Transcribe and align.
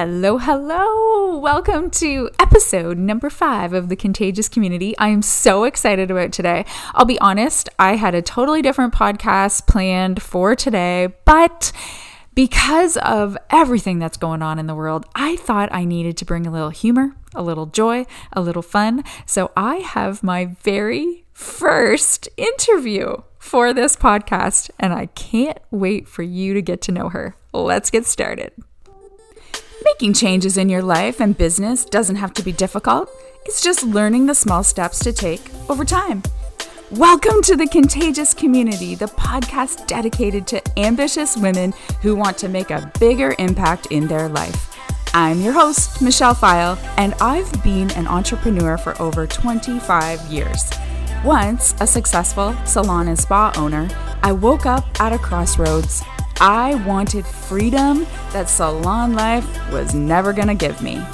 Hello, 0.00 0.38
hello. 0.38 1.38
Welcome 1.38 1.90
to 1.90 2.30
episode 2.38 2.98
number 2.98 3.28
five 3.28 3.72
of 3.72 3.88
the 3.88 3.96
Contagious 3.96 4.48
Community. 4.48 4.96
I 4.96 5.08
am 5.08 5.22
so 5.22 5.64
excited 5.64 6.08
about 6.08 6.30
today. 6.30 6.66
I'll 6.94 7.04
be 7.04 7.18
honest, 7.18 7.68
I 7.80 7.96
had 7.96 8.14
a 8.14 8.22
totally 8.22 8.62
different 8.62 8.94
podcast 8.94 9.66
planned 9.66 10.22
for 10.22 10.54
today, 10.54 11.08
but 11.24 11.72
because 12.36 12.96
of 12.98 13.36
everything 13.50 13.98
that's 13.98 14.16
going 14.16 14.40
on 14.40 14.60
in 14.60 14.68
the 14.68 14.74
world, 14.76 15.04
I 15.16 15.34
thought 15.34 15.68
I 15.72 15.84
needed 15.84 16.16
to 16.18 16.24
bring 16.24 16.46
a 16.46 16.52
little 16.52 16.70
humor, 16.70 17.16
a 17.34 17.42
little 17.42 17.66
joy, 17.66 18.06
a 18.32 18.40
little 18.40 18.62
fun. 18.62 19.02
So 19.26 19.50
I 19.56 19.78
have 19.78 20.22
my 20.22 20.54
very 20.62 21.24
first 21.32 22.28
interview 22.36 23.16
for 23.40 23.74
this 23.74 23.96
podcast, 23.96 24.70
and 24.78 24.92
I 24.92 25.06
can't 25.06 25.58
wait 25.72 26.06
for 26.06 26.22
you 26.22 26.54
to 26.54 26.62
get 26.62 26.80
to 26.82 26.92
know 26.92 27.08
her. 27.08 27.34
Let's 27.52 27.90
get 27.90 28.06
started. 28.06 28.52
Making 29.84 30.12
changes 30.12 30.56
in 30.56 30.68
your 30.68 30.82
life 30.82 31.20
and 31.20 31.38
business 31.38 31.84
doesn't 31.84 32.16
have 32.16 32.34
to 32.34 32.42
be 32.42 32.50
difficult. 32.50 33.08
It's 33.44 33.62
just 33.62 33.84
learning 33.84 34.26
the 34.26 34.34
small 34.34 34.64
steps 34.64 34.98
to 35.04 35.12
take 35.12 35.40
over 35.70 35.84
time. 35.84 36.24
Welcome 36.90 37.42
to 37.42 37.54
the 37.54 37.68
Contagious 37.68 38.34
Community, 38.34 38.96
the 38.96 39.06
podcast 39.06 39.86
dedicated 39.86 40.48
to 40.48 40.78
ambitious 40.80 41.36
women 41.36 41.72
who 42.02 42.16
want 42.16 42.36
to 42.38 42.48
make 42.48 42.70
a 42.70 42.90
bigger 42.98 43.36
impact 43.38 43.86
in 43.92 44.08
their 44.08 44.28
life. 44.28 44.76
I'm 45.14 45.40
your 45.40 45.52
host, 45.52 46.02
Michelle 46.02 46.34
Pfile, 46.34 46.76
and 46.96 47.14
I've 47.20 47.62
been 47.62 47.92
an 47.92 48.08
entrepreneur 48.08 48.78
for 48.78 49.00
over 49.00 49.28
25 49.28 50.20
years. 50.22 50.68
Once 51.24 51.76
a 51.80 51.86
successful 51.86 52.56
salon 52.64 53.06
and 53.06 53.18
spa 53.18 53.52
owner, 53.56 53.88
I 54.24 54.32
woke 54.32 54.66
up 54.66 55.00
at 55.00 55.12
a 55.12 55.18
crossroads 55.18 56.02
I 56.40 56.76
wanted 56.86 57.26
freedom 57.26 58.06
that 58.32 58.48
salon 58.48 59.14
life 59.14 59.46
was 59.72 59.94
never 59.94 60.32
to 60.32 60.54
give 60.54 60.80
me. 60.82 61.04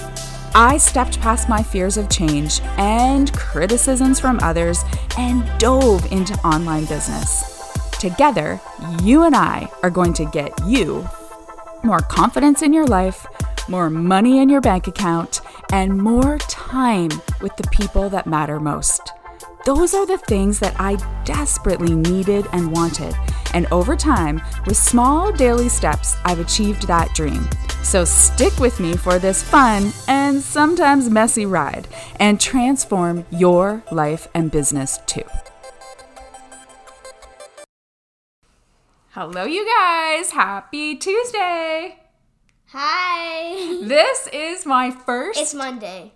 I 0.55 0.77
stepped 0.77 1.21
past 1.21 1.49
my 1.49 1.63
fears 1.63 1.97
of 1.97 2.11
change 2.11 2.61
and 2.79 3.33
criticisms 3.33 4.21
from 4.21 4.39
others 4.41 4.85
and 5.19 5.45
dove 5.59 6.11
into 6.13 6.35
online 6.47 6.85
business. 6.85 7.51
Together, 7.99 8.61
you 9.03 9.23
and 9.23 9.35
I 9.35 9.71
are 9.83 9.91
going 9.91 10.13
to 10.15 10.27
get 10.27 10.53
you 10.67 11.09
more 11.83 12.01
confidence 12.01 12.63
in 12.63 12.73
your 12.73 12.87
life, 12.87 13.27
more 13.69 13.89
money 13.89 14.39
in 14.41 14.49
your 14.49 14.61
bank 14.61 14.87
account, 14.89 15.41
and 15.73 15.97
more 15.97 16.39
time 16.39 17.11
with 17.41 17.57
the 17.57 17.69
people 17.73 18.11
that 18.11 18.27
matter 18.27 18.61
most. 18.61 19.11
Those 19.65 19.95
are 19.95 20.07
the 20.07 20.19
things 20.19 20.59
that 20.61 20.79
I 20.79 20.97
desperately 21.25 21.95
needed 21.95 22.47
and 22.53 22.71
wanted. 22.71 23.15
And 23.55 23.67
over 23.73 23.97
time, 23.97 24.43
with 24.67 24.77
small 24.77 25.33
daily 25.33 25.71
steps, 25.71 26.17
I've 26.25 26.41
achieved 26.41 26.87
that 26.87 27.15
dream. 27.15 27.49
So 27.83 28.05
stick 28.05 28.59
with 28.59 28.81
me 28.81 28.97
for 28.97 29.19
this 29.19 29.43
fun 29.43 29.93
and 30.09 30.43
sometimes 30.43 31.09
messy 31.09 31.47
ride 31.47 31.87
and 32.21 32.41
transform 32.41 33.25
your 33.31 33.83
life 33.91 34.29
and 34.35 34.51
business 34.51 34.99
too. 35.07 35.25
Hello, 39.11 39.45
you 39.45 39.65
guys. 39.65 40.33
Happy 40.33 40.97
Tuesday. 40.97 42.01
Hi. 42.71 43.81
This 43.85 44.29
is 44.33 44.67
my 44.67 44.91
first. 44.91 45.39
It's 45.41 45.55
Monday. 45.55 46.15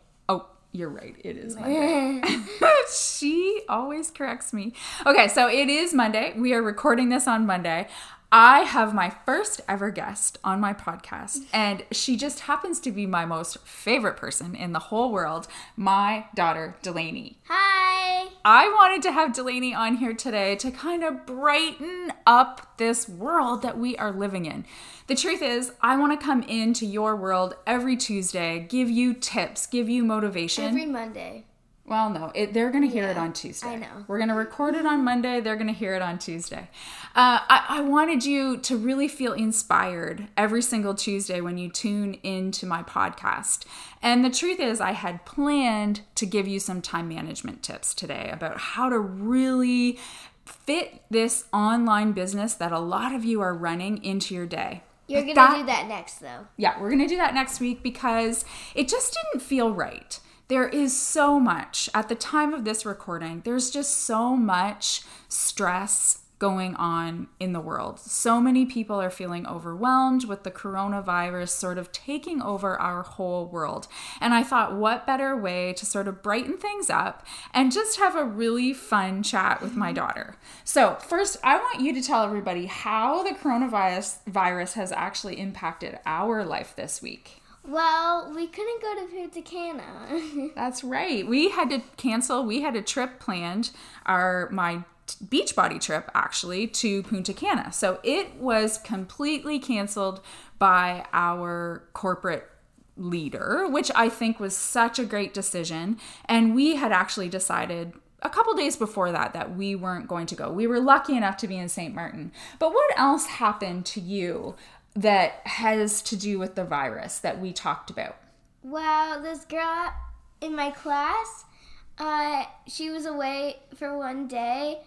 You're 0.79 0.91
right. 0.91 1.17
It 1.25 1.37
is 1.37 1.57
Monday. 1.61 2.23
she 2.97 3.63
always 3.69 4.13
corrects 4.13 4.53
me. 4.53 4.75
Okay, 5.05 5.27
so 5.27 5.49
it 5.49 5.69
is 5.69 5.93
Monday. 5.93 6.35
We 6.37 6.55
are 6.55 6.63
recording 6.63 7.09
this 7.09 7.27
on 7.27 7.47
Monday. 7.47 7.89
I 8.31 8.61
have 8.61 8.93
my 8.93 9.09
first 9.25 9.63
ever 9.67 9.91
guest 9.91 10.37
on 10.45 10.61
my 10.61 10.75
podcast, 10.75 11.47
and 11.51 11.85
she 11.91 12.15
just 12.15 12.41
happens 12.41 12.79
to 12.81 12.93
be 12.93 13.07
my 13.07 13.25
most 13.25 13.67
favorite 13.67 14.19
person 14.19 14.55
in 14.55 14.73
the 14.73 14.79
whole 14.79 15.11
world, 15.11 15.49
my 15.77 16.27
daughter, 16.35 16.77
Delaney. 16.83 17.39
Hi. 17.45 18.29
I 18.45 18.69
wanted 18.69 19.01
to 19.05 19.13
have 19.13 19.33
Delaney 19.33 19.73
on 19.73 19.97
here 19.97 20.13
today 20.13 20.57
to 20.57 20.71
kind 20.71 21.05
of 21.05 21.25
brighten 21.25 22.13
up 22.27 22.77
this 22.77 23.09
world 23.09 23.63
that 23.63 23.79
we 23.79 23.97
are 23.97 24.13
living 24.13 24.45
in. 24.45 24.67
The 25.07 25.15
truth 25.15 25.41
is, 25.41 25.73
I 25.81 25.97
want 25.97 26.19
to 26.19 26.23
come 26.23 26.43
into 26.43 26.85
your 26.85 27.17
world 27.17 27.55
every 27.67 27.97
Tuesday, 27.97 28.61
give 28.69 28.91
you 28.91 29.15
tips, 29.15 29.67
give 29.67 29.89
you 29.89 30.05
motivation. 30.05 30.65
Every 30.65 30.85
Monday. 30.85 31.47
Well, 31.89 32.11
no, 32.11 32.31
it, 32.35 32.53
they're 32.53 32.71
going 32.71 32.83
to 32.83 32.89
hear 32.89 33.05
yeah, 33.05 33.13
it 33.13 33.17
on 33.17 33.33
Tuesday. 33.33 33.69
I 33.69 33.77
know. 33.77 34.05
We're 34.07 34.19
going 34.19 34.29
to 34.29 34.35
record 34.35 34.75
it 34.75 34.85
on 34.85 35.05
Monday. 35.05 35.41
They're 35.41 35.57
going 35.57 35.69
to 35.69 35.73
hear 35.73 35.95
it 35.95 36.03
on 36.03 36.19
Tuesday. 36.19 36.69
Uh, 37.15 37.41
I, 37.49 37.65
I, 37.69 37.81
wanted 37.81 38.25
you 38.25 38.59
to 38.59 38.77
really 38.77 39.09
feel 39.09 39.33
inspired 39.33 40.29
every 40.37 40.61
single 40.61 40.95
Tuesday 40.95 41.41
when 41.41 41.57
you 41.57 41.71
tune 41.71 42.15
into 42.23 42.67
my 42.67 42.83
podcast. 42.83 43.65
And 44.03 44.25
the 44.25 44.31
truth 44.31 44.61
is, 44.61 44.81
I 44.81 44.93
had 44.93 45.25
planned 45.25 46.03
to 46.17 46.27
give 46.27 46.47
you 46.47 46.61
some 46.61 46.83
time 46.83 47.09
management 47.09 47.63
tips 47.63 47.95
today 47.95 48.29
about 48.31 48.59
how 48.59 48.91
to 48.91 48.99
really 48.99 49.99
fit 50.45 51.03
this 51.11 51.45
online 51.53 52.13
business 52.13 52.55
that 52.55 52.73
a 52.73 52.79
lot 52.79 53.15
of 53.15 53.25
you 53.25 53.41
are 53.41 53.55
running 53.55 54.03
into 54.05 54.35
your 54.35 54.47
day. 54.47 54.83
You're 55.07 55.23
going 55.23 55.37
to 55.37 55.57
do 55.61 55.67
that 55.67 55.87
next, 55.89 56.19
though. 56.19 56.47
Yeah, 56.59 56.79
we're 56.79 56.91
going 56.91 57.01
to 57.01 57.07
do 57.07 57.17
that 57.17 57.33
next 57.33 57.61
week 57.61 57.83
because 57.83 58.45
it 58.75 58.89
just 58.89 59.17
didn't 59.33 59.43
feel 59.43 59.73
right 59.73 60.21
there 60.49 60.69
is 60.69 60.99
so 60.99 61.39
much 61.39 61.89
at 61.95 62.09
the 62.09 62.15
time 62.15 62.55
of 62.55 62.65
this 62.65 62.85
recording, 62.87 63.43
there's 63.45 63.71
just 63.71 63.99
so 64.05 64.35
much 64.35 65.03
stress 65.29 66.21
going 66.39 66.75
on 66.77 67.27
in 67.41 67.53
the 67.53 67.61
world. 67.61 67.99
So 67.99 68.41
many 68.41 68.65
people 68.65 69.01
are 69.01 69.11
feeling 69.11 69.47
overwhelmed 69.47 70.25
with 70.25 70.45
the 70.45 70.51
coronavirus 70.51 71.49
sort 71.49 71.79
of 71.79 71.91
taking 71.91 72.41
over 72.41 72.81
our 72.81 73.03
whole 73.03 73.47
world. 73.47 73.89
And 74.21 74.33
I 74.33 74.45
thought, 74.45 74.77
what 74.77 75.07
better 75.07 75.37
way 75.37 75.73
to 75.75 75.85
sort 75.85 76.07
of 76.07 76.23
brighten 76.23 76.57
things 76.57 76.91
up 76.91 77.27
and 77.53 77.73
just 77.73 77.99
have 77.99 78.15
a 78.15 78.25
really 78.25 78.73
fun 78.73 79.23
chat 79.23 79.61
with 79.61 79.75
my 79.75 79.93
daughter? 79.93 80.37
So, 80.65 80.95
first, 80.95 81.39
I 81.43 81.57
want 81.57 81.81
you 81.81 81.93
to 81.95 82.03
tell 82.03 82.23
everybody 82.23 82.67
how 82.67 83.25
the 83.25 83.31
coronavirus 83.31 84.19
virus 84.27 84.75
has 84.75 84.93
actually 84.93 85.41
impacted 85.41 85.99
our 86.07 86.45
life 86.45 86.75
this 86.77 87.03
week. 87.03 87.38
Well, 87.69 88.33
we 88.35 88.47
couldn't 88.47 88.81
go 88.81 88.95
to 88.95 89.13
Punta 89.13 89.43
Cana. 89.43 90.51
That's 90.55 90.83
right. 90.83 91.27
We 91.27 91.51
had 91.51 91.69
to 91.69 91.83
cancel. 91.99 92.45
We 92.45 92.63
had 92.63 92.75
a 92.75 92.83
trip 92.83 93.21
planned. 93.21 93.71
Our 94.07 94.49
my 94.51 94.85
Beachbody 95.25 95.81
trip 95.81 96.11
actually 96.15 96.67
to 96.67 97.03
Punta 97.03 97.35
Cana. 97.35 97.73
So 97.73 98.01
it 98.03 98.37
was 98.37 98.79
completely 98.79 99.59
canceled 99.59 100.21
by 100.59 101.05
our 101.13 101.83
corporate 101.93 102.49
leader, 102.97 103.67
which 103.69 103.91
I 103.95 104.09
think 104.09 104.41
was 104.41 104.57
such 104.57 104.99
a 104.99 105.05
great 105.05 105.35
decision. 105.35 105.99
And 106.25 106.55
we 106.55 106.77
had 106.77 106.91
actually 106.91 107.29
decided 107.29 107.93
a 108.23 108.29
couple 108.29 108.53
days 108.55 108.77
before 108.77 109.13
that 109.13 109.33
that 109.33 109.57
we 109.57 109.75
weren't 109.75 110.09
going 110.09 110.27
to 110.27 110.35
go. 110.35 110.51
We 110.51 110.67
were 110.67 110.81
lucky 110.81 111.17
enough 111.17 111.37
to 111.39 111.47
be 111.47 111.57
in 111.57 111.69
St. 111.69 111.95
Martin. 111.95 112.33
But 112.59 112.73
what 112.73 112.99
else 112.99 113.27
happened 113.27 113.87
to 113.87 114.01
you 114.01 114.57
that 114.99 115.47
has 115.47 116.03
to 116.03 116.17
do 116.17 116.41
with 116.41 116.57
the 116.57 116.65
virus 116.65 117.21
that 117.21 117.41
we 117.41 117.53
talked 117.53 117.89
about? 117.89 118.17
Well, 118.65 119.23
this 119.23 119.45
girl 119.45 119.93
in 120.41 120.57
my 120.57 120.71
class, 120.73 121.45
uh, 121.99 122.45
she 122.67 122.91
was 122.91 123.07
away 123.07 123.61
for 123.77 123.97
one 123.97 124.27
day. 124.27 124.81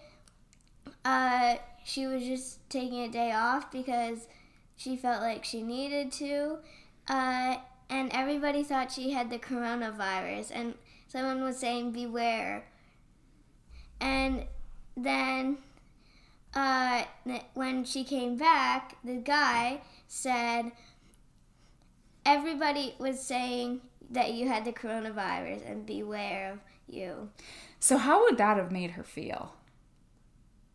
Uh, 1.06 1.56
she 1.86 2.06
was 2.08 2.24
just 2.24 2.70
taking 2.70 3.00
a 3.00 3.08
day 3.08 3.32
off 3.32 3.72
because 3.72 4.28
she 4.76 4.98
felt 4.98 5.22
like 5.22 5.46
she 5.46 5.64
needed 5.64 6.12
to. 6.14 6.58
Uh, 7.08 7.56
and 7.90 8.12
everybody 8.14 8.64
thought 8.64 8.92
she 8.92 9.12
had 9.12 9.30
the 9.30 9.40
coronavirus, 9.40 10.52
and 10.54 10.76
someone 11.08 11.42
was 11.42 11.58
saying, 11.58 11.92
Beware. 11.92 12.66
And 14.02 14.46
then 14.98 15.58
uh, 16.54 17.04
when 17.54 17.86
she 17.86 18.04
came 18.04 18.36
back, 18.36 18.98
the 19.04 19.16
guy 19.16 19.82
said 20.12 20.74
everybody 22.26 22.94
was 23.00 23.26
saying 23.26 23.80
that 24.10 24.34
you 24.34 24.46
had 24.46 24.66
the 24.66 24.74
coronavirus 24.74 25.70
and 25.72 25.86
beware 25.86 26.52
of 26.52 26.60
you. 26.86 27.30
So, 27.80 27.98
how 27.98 28.24
would 28.24 28.38
that 28.38 28.58
have 28.58 28.74
made 28.74 28.92
her 28.92 29.04
feel? 29.04 29.54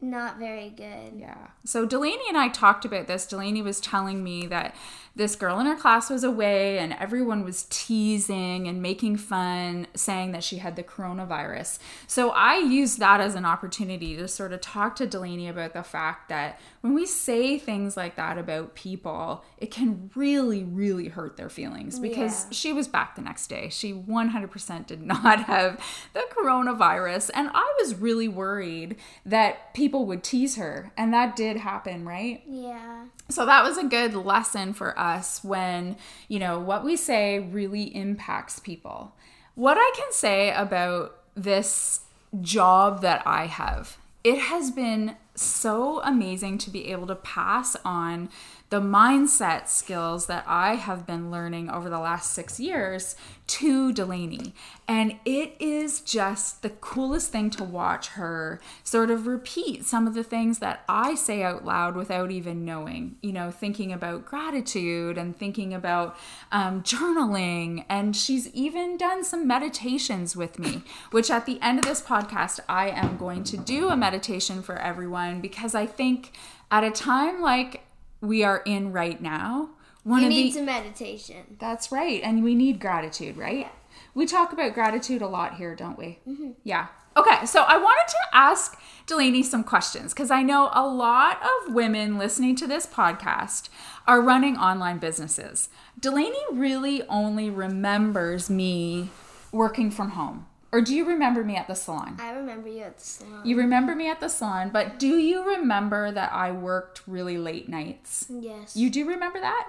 Not 0.00 0.38
very 0.38 0.68
good. 0.68 1.14
Yeah. 1.16 1.48
So 1.64 1.86
Delaney 1.86 2.24
and 2.28 2.36
I 2.36 2.48
talked 2.48 2.84
about 2.84 3.06
this. 3.06 3.26
Delaney 3.26 3.62
was 3.62 3.80
telling 3.80 4.22
me 4.22 4.46
that 4.46 4.74
this 5.14 5.34
girl 5.34 5.58
in 5.58 5.64
her 5.64 5.74
class 5.74 6.10
was 6.10 6.22
away 6.22 6.78
and 6.78 6.92
everyone 6.92 7.44
was 7.44 7.66
teasing 7.70 8.68
and 8.68 8.82
making 8.82 9.16
fun, 9.16 9.86
saying 9.94 10.32
that 10.32 10.44
she 10.44 10.58
had 10.58 10.76
the 10.76 10.82
coronavirus. 10.82 11.78
So 12.06 12.28
I 12.30 12.58
used 12.58 12.98
that 12.98 13.22
as 13.22 13.34
an 13.34 13.46
opportunity 13.46 14.14
to 14.16 14.28
sort 14.28 14.52
of 14.52 14.60
talk 14.60 14.96
to 14.96 15.06
Delaney 15.06 15.48
about 15.48 15.72
the 15.72 15.82
fact 15.82 16.28
that 16.28 16.60
when 16.86 16.94
we 16.94 17.06
say 17.06 17.58
things 17.58 17.96
like 17.96 18.14
that 18.14 18.38
about 18.38 18.74
people, 18.76 19.44
it 19.58 19.72
can 19.72 20.10
really, 20.14 20.62
really 20.62 21.08
hurt 21.08 21.36
their 21.36 21.50
feelings 21.50 21.98
because 21.98 22.44
yeah. 22.44 22.50
she 22.52 22.72
was 22.72 22.86
back 22.86 23.16
the 23.16 23.22
next 23.22 23.48
day. 23.48 23.68
She 23.70 23.92
100% 23.92 24.86
did 24.86 25.02
not 25.02 25.44
have 25.44 25.80
the 26.12 26.24
coronavirus. 26.36 27.30
And 27.34 27.50
I 27.52 27.74
was 27.80 27.96
really 27.96 28.28
worried 28.28 28.96
that 29.24 29.74
people 29.74 29.96
people 29.96 30.04
would 30.04 30.22
tease 30.22 30.56
her, 30.56 30.92
and 30.96 31.14
that 31.14 31.36
did 31.36 31.56
happen, 31.56 32.04
right? 32.04 32.42
Yeah. 32.46 33.06
So 33.30 33.46
that 33.46 33.64
was 33.64 33.78
a 33.78 33.84
good 33.84 34.14
lesson 34.14 34.74
for 34.74 34.98
us 34.98 35.42
when, 35.42 35.96
you 36.28 36.38
know, 36.38 36.58
what 36.58 36.84
we 36.84 36.96
say 36.96 37.38
really 37.38 37.84
impacts 37.96 38.58
people. 38.58 39.14
What 39.54 39.78
I 39.78 39.92
can 39.96 40.12
say 40.12 40.52
about 40.52 41.16
this 41.34 42.00
job 42.42 43.00
that 43.00 43.22
I 43.24 43.46
have, 43.46 43.96
it 44.22 44.38
has 44.38 44.70
been 44.70 45.16
so 45.36 46.00
amazing 46.02 46.58
to 46.58 46.70
be 46.70 46.90
able 46.90 47.06
to 47.08 47.14
pass 47.14 47.76
on 47.84 48.28
the 48.68 48.80
mindset 48.80 49.68
skills 49.68 50.26
that 50.26 50.44
I 50.46 50.74
have 50.74 51.06
been 51.06 51.30
learning 51.30 51.70
over 51.70 51.88
the 51.88 52.00
last 52.00 52.32
six 52.32 52.58
years 52.58 53.14
to 53.46 53.92
Delaney. 53.92 54.54
And 54.88 55.20
it 55.24 55.54
is 55.60 56.00
just 56.00 56.62
the 56.62 56.70
coolest 56.70 57.30
thing 57.30 57.48
to 57.50 57.64
watch 57.64 58.08
her 58.08 58.60
sort 58.82 59.10
of 59.10 59.28
repeat 59.28 59.84
some 59.84 60.08
of 60.08 60.14
the 60.14 60.24
things 60.24 60.58
that 60.58 60.84
I 60.88 61.14
say 61.14 61.44
out 61.44 61.64
loud 61.64 61.94
without 61.94 62.32
even 62.32 62.64
knowing, 62.64 63.16
you 63.22 63.32
know, 63.32 63.52
thinking 63.52 63.92
about 63.92 64.26
gratitude 64.26 65.16
and 65.16 65.36
thinking 65.36 65.72
about 65.72 66.16
um, 66.50 66.82
journaling. 66.82 67.84
And 67.88 68.16
she's 68.16 68.48
even 68.48 68.96
done 68.96 69.22
some 69.22 69.46
meditations 69.46 70.34
with 70.34 70.58
me, 70.58 70.82
which 71.12 71.30
at 71.30 71.46
the 71.46 71.60
end 71.62 71.78
of 71.78 71.84
this 71.84 72.00
podcast, 72.00 72.58
I 72.68 72.88
am 72.88 73.16
going 73.16 73.44
to 73.44 73.56
do 73.56 73.90
a 73.90 73.96
meditation 73.96 74.60
for 74.60 74.76
everyone 74.76 75.25
because 75.40 75.74
I 75.74 75.86
think 75.86 76.32
at 76.70 76.84
a 76.84 76.90
time 76.90 77.40
like 77.40 77.82
we 78.20 78.44
are 78.44 78.62
in 78.64 78.92
right 78.92 79.20
now. 79.20 79.70
One 80.04 80.22
you 80.22 80.28
need 80.28 80.48
the, 80.48 80.58
some 80.58 80.66
meditation. 80.66 81.56
That's 81.58 81.90
right. 81.90 82.22
And 82.22 82.44
we 82.44 82.54
need 82.54 82.80
gratitude, 82.80 83.36
right? 83.36 83.58
Yeah. 83.58 83.68
We 84.14 84.26
talk 84.26 84.52
about 84.52 84.74
gratitude 84.74 85.20
a 85.20 85.26
lot 85.26 85.56
here, 85.56 85.74
don't 85.74 85.98
we? 85.98 86.20
Mm-hmm. 86.28 86.52
Yeah. 86.64 86.86
Okay, 87.16 87.46
so 87.46 87.62
I 87.62 87.78
wanted 87.78 88.10
to 88.10 88.18
ask 88.34 88.78
Delaney 89.06 89.42
some 89.42 89.64
questions 89.64 90.12
because 90.12 90.30
I 90.30 90.42
know 90.42 90.70
a 90.74 90.86
lot 90.86 91.40
of 91.42 91.74
women 91.74 92.18
listening 92.18 92.56
to 92.56 92.66
this 92.66 92.86
podcast 92.86 93.70
are 94.06 94.20
running 94.20 94.58
online 94.58 94.98
businesses. 94.98 95.70
Delaney 95.98 96.42
really 96.52 97.02
only 97.08 97.48
remembers 97.48 98.50
me 98.50 99.08
working 99.50 99.90
from 99.90 100.10
home. 100.10 100.46
Or 100.72 100.80
do 100.80 100.94
you 100.94 101.06
remember 101.06 101.44
me 101.44 101.56
at 101.56 101.68
the 101.68 101.74
salon? 101.74 102.16
I 102.20 102.32
remember 102.32 102.68
you 102.68 102.82
at 102.82 102.98
the 102.98 103.04
salon. 103.04 103.46
You 103.46 103.56
remember 103.56 103.94
me 103.94 104.10
at 104.10 104.20
the 104.20 104.28
salon, 104.28 104.70
but 104.72 104.98
do 104.98 105.16
you 105.16 105.46
remember 105.46 106.10
that 106.10 106.32
I 106.32 106.50
worked 106.50 107.02
really 107.06 107.38
late 107.38 107.68
nights? 107.68 108.26
Yes. 108.28 108.76
You 108.76 108.90
do 108.90 109.06
remember 109.06 109.40
that? 109.40 109.68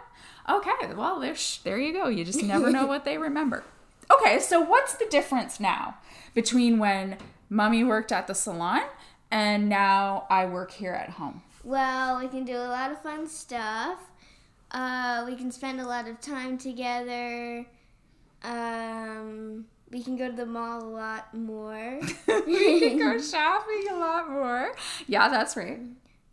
Okay, 0.49 0.93
well, 0.95 1.19
there's, 1.19 1.59
there 1.63 1.77
you 1.77 1.93
go. 1.93 2.07
You 2.07 2.25
just 2.25 2.41
never 2.43 2.71
know 2.71 2.85
what 2.87 3.05
they 3.05 3.17
remember. 3.17 3.63
Okay, 4.11 4.39
so 4.39 4.59
what's 4.61 4.95
the 4.95 5.05
difference 5.05 5.59
now 5.59 5.97
between 6.33 6.79
when 6.79 7.17
mommy 7.49 7.83
worked 7.83 8.11
at 8.11 8.27
the 8.27 8.33
salon 8.33 8.83
and 9.29 9.69
now 9.69 10.25
I 10.29 10.45
work 10.45 10.71
here 10.71 10.93
at 10.93 11.11
home? 11.11 11.41
Well, 11.63 12.19
we 12.19 12.27
can 12.27 12.45
do 12.45 12.55
a 12.55 12.69
lot 12.69 12.91
of 12.91 13.01
fun 13.01 13.27
stuff. 13.27 13.99
Uh, 14.71 15.25
we 15.27 15.35
can 15.35 15.51
spend 15.51 15.79
a 15.79 15.85
lot 15.85 16.07
of 16.07 16.19
time 16.21 16.57
together. 16.57 17.65
Um, 18.43 19.65
we 19.91 20.03
can 20.03 20.17
go 20.17 20.29
to 20.29 20.35
the 20.35 20.45
mall 20.45 20.83
a 20.83 20.89
lot 20.89 21.33
more. 21.33 21.99
we 22.27 22.79
can 22.79 22.97
go 22.97 23.21
shopping 23.21 23.85
a 23.89 23.95
lot 23.95 24.29
more. 24.29 24.73
Yeah, 25.07 25.29
that's 25.29 25.55
right. 25.55 25.79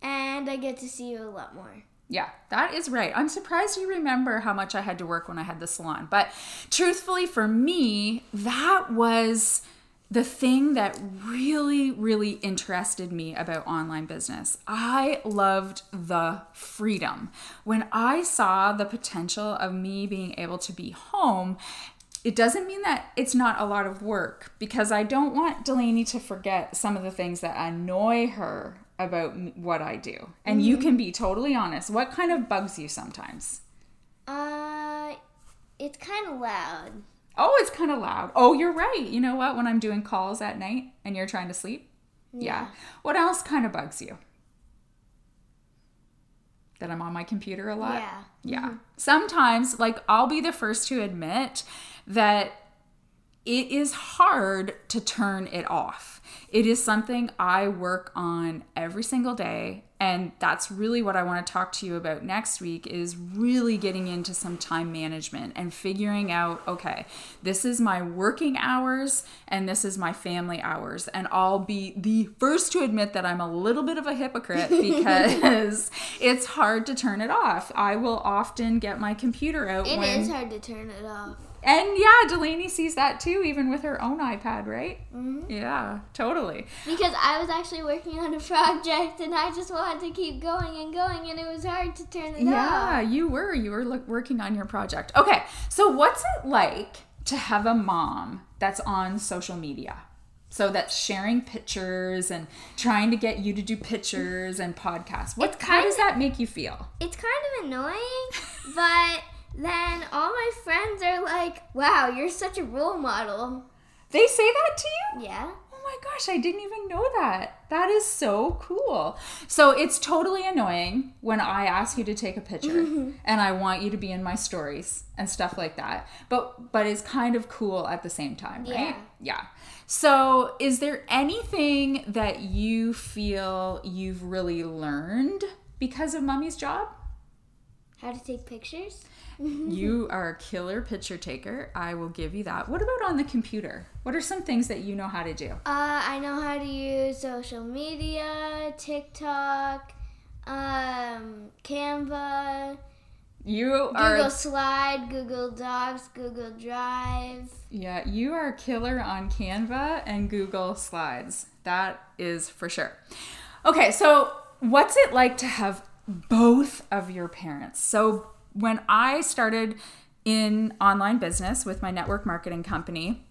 And 0.03 0.51
I 0.51 0.57
get 0.57 0.79
to 0.79 0.89
see 0.89 1.11
you 1.11 1.23
a 1.23 1.31
lot 1.31 1.55
more. 1.55 1.85
Yeah, 2.09 2.29
that 2.51 2.75
is 2.75 2.89
right. 2.89 3.13
I'm 3.17 3.29
surprised 3.29 3.79
you 3.79 3.89
remember 3.89 4.41
how 4.41 4.53
much 4.53 4.75
I 4.75 4.83
had 4.83 4.99
to 4.99 5.07
work 5.07 5.27
when 5.29 5.39
I 5.39 5.43
had 5.43 5.59
the 5.59 5.67
salon. 5.67 6.07
But 6.11 6.29
truthfully, 6.71 7.27
for 7.27 7.49
me, 7.49 8.25
that 8.33 8.93
was 8.93 9.63
the 10.11 10.23
thing 10.23 10.75
that 10.75 10.97
really, 11.25 11.91
really 11.91 12.33
interested 12.33 13.11
me 13.11 13.35
about 13.35 13.67
online 13.67 14.05
business. 14.05 14.59
I 14.69 15.23
loved 15.25 15.83
the 15.93 16.43
freedom. 16.53 17.31
When 17.65 17.89
I 17.91 18.23
saw 18.23 18.73
the 18.73 18.85
potential 18.85 19.55
of 19.55 19.73
me 19.73 20.07
being 20.07 20.35
able 20.39 20.59
to 20.59 20.73
be 20.73 20.91
home 20.91 21.57
it 22.25 22.35
doesn't 22.35 22.67
mean 22.67 22.81
that 22.83 23.13
it's 23.17 23.35
not 23.35 23.61
a 23.61 23.67
lot 23.67 23.87
of 23.87 24.03
work 24.03 24.55
because 24.59 24.91
I 24.91 25.03
don't 25.03 25.35
want 25.35 25.65
Delaney 25.67 26.05
to 26.05 26.19
forget 26.19 26.75
some 26.75 26.97
of 26.97 27.03
the 27.03 27.11
things 27.11 27.41
that 27.41 27.55
annoy 27.57 28.29
her 28.29 28.79
about 28.99 29.37
what 29.57 29.83
I 29.83 29.97
do. 29.97 30.31
And 30.45 30.61
mm-hmm. 30.61 30.69
you 30.69 30.77
can 30.79 30.97
be 30.97 31.13
totally 31.13 31.55
honest. 31.55 31.91
What 31.91 32.11
kind 32.11 32.33
of 32.33 32.49
bugs 32.49 32.79
you 32.79 32.89
sometimes? 32.89 33.61
Uh, 34.27 35.15
it's 35.79 35.99
kind 35.99 36.29
of 36.29 36.41
loud. 36.41 37.03
Oh, 37.37 37.55
it's 37.61 37.71
kind 37.71 37.91
of 37.91 37.99
loud. 37.99 38.31
Oh, 38.35 38.55
you're 38.55 38.73
right. 38.73 39.07
You 39.07 39.21
know 39.21 39.35
what? 39.35 39.55
When 39.55 39.67
I'm 39.67 39.81
doing 39.81 40.03
calls 40.03 40.41
at 40.41 40.59
night 40.59 40.85
and 41.05 41.15
you're 41.17 41.27
trying 41.27 41.49
to 41.49 41.55
sleep? 41.55 41.91
Yeah. 42.33 42.43
yeah. 42.43 42.69
What 43.03 43.17
else 43.17 43.43
kind 43.43 43.67
of 43.67 43.73
bugs 43.73 44.01
you? 44.01 44.17
That 46.79 46.91
I'm 46.91 47.03
on 47.03 47.13
my 47.13 47.25
computer 47.25 47.69
a 47.69 47.77
lot? 47.77 47.95
Yeah. 47.95 48.23
Yeah. 48.45 48.65
Mm-hmm. 48.67 48.77
Sometimes, 48.97 49.79
like, 49.79 50.03
I'll 50.09 50.27
be 50.27 50.41
the 50.41 50.53
first 50.53 50.89
to 50.89 51.03
admit 51.03 51.65
that 52.07 52.53
it 53.45 53.71
is 53.71 53.93
hard 53.93 54.75
to 54.89 55.01
turn 55.01 55.49
it 55.49 55.71
off. 55.71 56.23
It 56.49 56.67
is 56.67 56.83
something 56.83 57.31
I 57.39 57.69
work 57.69 58.11
on 58.15 58.65
every 58.75 59.03
single 59.03 59.35
day 59.35 59.85
and 60.01 60.33
that's 60.39 60.71
really 60.71 61.03
what 61.03 61.17
I 61.17 61.23
want 61.23 61.47
to 61.47 61.53
talk 61.53 61.73
to 61.73 61.87
you 61.87 61.97
about 61.97 62.25
next 62.25 62.61
week 62.61 62.87
is 62.87 63.17
really 63.17 63.77
getting 63.77 64.07
into 64.07 64.35
some 64.35 64.59
time 64.59 64.93
management 64.93 65.53
and 65.57 65.73
figuring 65.73 66.33
out 66.33 66.63
okay, 66.67 67.07
this 67.43 67.65
is 67.65 67.81
my 67.81 68.03
working 68.03 68.57
hours 68.59 69.25
and 69.47 69.69
this 69.69 69.85
is 69.85 69.99
my 69.99 70.13
family 70.13 70.61
hours 70.61 71.09
and 71.09 71.29
I'll 71.31 71.59
be 71.59 71.95
the 71.97 72.31
first 72.39 72.73
to 72.73 72.83
admit 72.83 73.13
that 73.13 73.27
I'm 73.27 73.41
a 73.41 73.51
little 73.51 73.83
bit 73.83 73.99
of 73.99 74.07
a 74.07 74.15
hypocrite 74.15 74.71
because 74.81 75.91
it's 76.21 76.47
hard 76.47 76.87
to 76.87 76.95
turn 76.95 77.21
it 77.21 77.31
off. 77.31 77.71
I 77.75 77.97
will 77.97 78.19
often 78.19 78.79
get 78.79 78.99
my 78.99 79.15
computer 79.15 79.69
out 79.69 79.87
It 79.87 79.99
when, 79.99 80.21
is 80.21 80.31
hard 80.31 80.51
to 80.51 80.61
turn 80.61 80.91
it 80.91 81.05
off. 81.05 81.37
And 81.65 81.97
yeah, 81.97 82.29
Delaney 82.29 82.69
sees 82.69 82.95
that 82.95 83.21
too, 83.21 83.43
even 83.43 83.71
with 83.71 83.83
her 83.83 84.01
own 84.03 84.19
iPad, 84.19 84.67
right? 84.67 84.99
Mm-hmm. 85.15 85.51
Yeah, 85.51 86.01
totally. 86.13 86.67
Because 86.85 87.15
I 87.19 87.41
was 87.41 87.49
actually 87.49 87.83
working 87.83 88.19
on 88.19 88.35
a 88.35 88.41
project 88.41 89.21
and 89.21 89.35
I 89.35 89.51
just 89.55 89.73
wanted 89.73 90.07
to 90.07 90.11
keep 90.13 90.43
going 90.43 90.77
and 90.77 90.93
going, 90.93 91.31
and 91.31 91.41
it 91.41 91.47
was 91.47 91.65
hard 91.65 91.97
to 91.97 92.11
turn 92.11 92.35
it 92.35 92.43
yeah, 92.43 92.67
off. 92.67 92.93
Yeah, 92.93 93.01
you 93.01 93.29
were. 93.29 93.55
You 93.55 93.71
were 93.71 93.85
look, 93.85 94.07
working 94.07 94.43
on 94.43 94.55
your 94.55 94.67
project. 94.67 95.13
Okay, 95.17 95.43
so 95.71 95.89
what's 95.89 96.23
it 96.37 96.47
like 96.47 96.97
to 97.25 97.37
have 97.37 97.65
a 97.65 97.75
mom 97.75 98.43
that's 98.59 98.81
on 98.81 99.19
social 99.19 99.57
media? 99.57 100.03
So 100.51 100.71
that's 100.71 100.97
sharing 100.97 101.41
pictures 101.41 102.31
and 102.31 102.47
trying 102.77 103.11
to 103.11 103.17
get 103.17 103.41
you 103.41 103.55
to 103.55 103.63
do 103.63 103.77
pictures 103.77 104.61
and 104.61 104.77
podcasts. 104.77 105.37
What 105.37 105.61
how 105.61 105.83
does 105.83 105.97
that 105.97 106.17
make 106.19 106.39
you 106.39 106.47
feel? 106.47 106.91
It's 107.01 107.17
kind 107.17 107.35
of 107.59 107.65
annoying, 107.65 108.29
but 108.75 109.23
then 109.57 110.05
all 110.13 110.31
my 110.31 110.51
friends 110.63 111.03
are 111.03 111.23
like, 111.23 111.63
wow, 111.75 112.09
you're 112.09 112.31
such 112.31 112.59
a 112.59 112.65
role 112.65 112.99
model. 112.99 113.65
They 114.11 114.27
say 114.27 114.45
that 114.45 114.77
to 114.77 114.89
you? 114.89 115.25
Yeah. 115.25 115.51
Oh 115.73 115.81
my 115.85 115.97
gosh, 116.03 116.29
I 116.29 116.39
didn't 116.39 116.63
even 116.63 116.89
know 116.89 117.05
that. 117.17 117.65
That 117.69 117.91
is 117.91 118.07
so 118.07 118.59
cool. 118.61 119.19
So 119.49 119.71
it's 119.71 119.99
totally 119.99 120.47
annoying 120.47 121.15
when 121.21 121.41
I 121.41 121.67
ask 121.67 121.99
you 121.99 122.05
to 122.05 122.15
take 122.15 122.37
a 122.37 122.41
picture 122.41 122.85
mm-hmm. 122.85 123.11
and 123.25 123.41
I 123.41 123.53
want 123.53 123.83
you 123.83 123.91
to 123.91 123.97
be 123.97 124.11
in 124.11 124.23
my 124.23 124.35
stories 124.35 125.05
and 125.19 125.29
stuff 125.29 125.59
like 125.59 125.77
that. 125.77 126.09
But 126.29 126.73
but 126.73 126.87
it's 126.87 127.03
kind 127.03 127.37
of 127.37 127.49
cool 127.49 127.87
at 127.87 128.03
the 128.03 128.11
same 128.11 128.35
time, 128.35 128.65
right? 128.65 128.71
Yeah. 128.71 128.97
Yeah. 129.21 129.47
So, 129.87 130.57
is 130.59 130.79
there 130.79 131.05
anything 131.09 132.05
that 132.07 132.41
you 132.41 132.95
feel 132.95 133.81
you've 133.85 134.23
really 134.23 134.65
learned 134.65 135.45
because 135.79 136.15
of 136.15 136.23
mommy's 136.23 136.57
job? 136.57 136.89
How 138.05 138.13
to 138.13 138.23
take 138.23 138.45
pictures? 138.45 139.03
you 139.39 140.09
are 140.11 140.29
a 140.29 140.37
killer 140.37 140.83
picture 140.83 141.17
taker. 141.17 141.71
I 141.75 141.95
will 141.95 142.11
give 142.11 142.35
you 142.35 142.45
that. 142.45 142.69
What 142.69 142.83
about 142.83 143.09
on 143.09 143.17
the 143.17 143.25
computer? 143.25 143.87
What 144.03 144.15
are 144.15 144.21
some 144.21 144.43
things 144.43 144.69
that 144.69 144.81
you 144.81 144.95
know 144.95 145.09
how 145.09 145.23
to 145.23 145.33
do? 145.33 145.53
Uh, 145.53 145.57
I 145.65 146.19
know 146.19 146.39
how 146.39 146.59
to 146.59 146.67
use 146.67 147.17
social 147.17 147.65
media, 147.65 148.75
TikTok, 148.77 149.95
um, 150.47 151.47
Canva. 151.65 152.77
You 153.43 153.73
are 153.95 154.17
Google 154.17 154.31
Slide, 154.31 155.07
Google 155.09 155.51
Docs, 155.53 156.09
Google 156.09 156.51
Drive. 156.51 157.49
Yeah, 157.71 158.07
you 158.07 158.35
are 158.35 158.49
a 158.49 158.53
killer 158.53 159.01
on 159.01 159.31
Canva 159.31 160.03
and 160.05 160.29
Google 160.29 160.75
Slides. 160.75 161.47
That 161.63 162.07
is 162.19 162.51
for 162.51 162.69
sure. 162.69 162.99
Okay, 163.65 163.91
so 163.91 164.31
what's 164.61 164.95
it 164.99 165.15
like 165.15 165.39
to 165.39 165.47
have 165.47 165.83
both 166.07 166.87
of 166.91 167.11
your 167.11 167.29
parents? 167.29 167.81
So 167.81 168.29
when 168.53 168.81
I 168.89 169.21
started 169.21 169.77
in 170.25 170.75
online 170.81 171.19
business 171.19 171.65
with 171.65 171.83
my 171.83 171.91
network 171.91 172.25
marketing 172.25 172.63
company, 172.63 173.25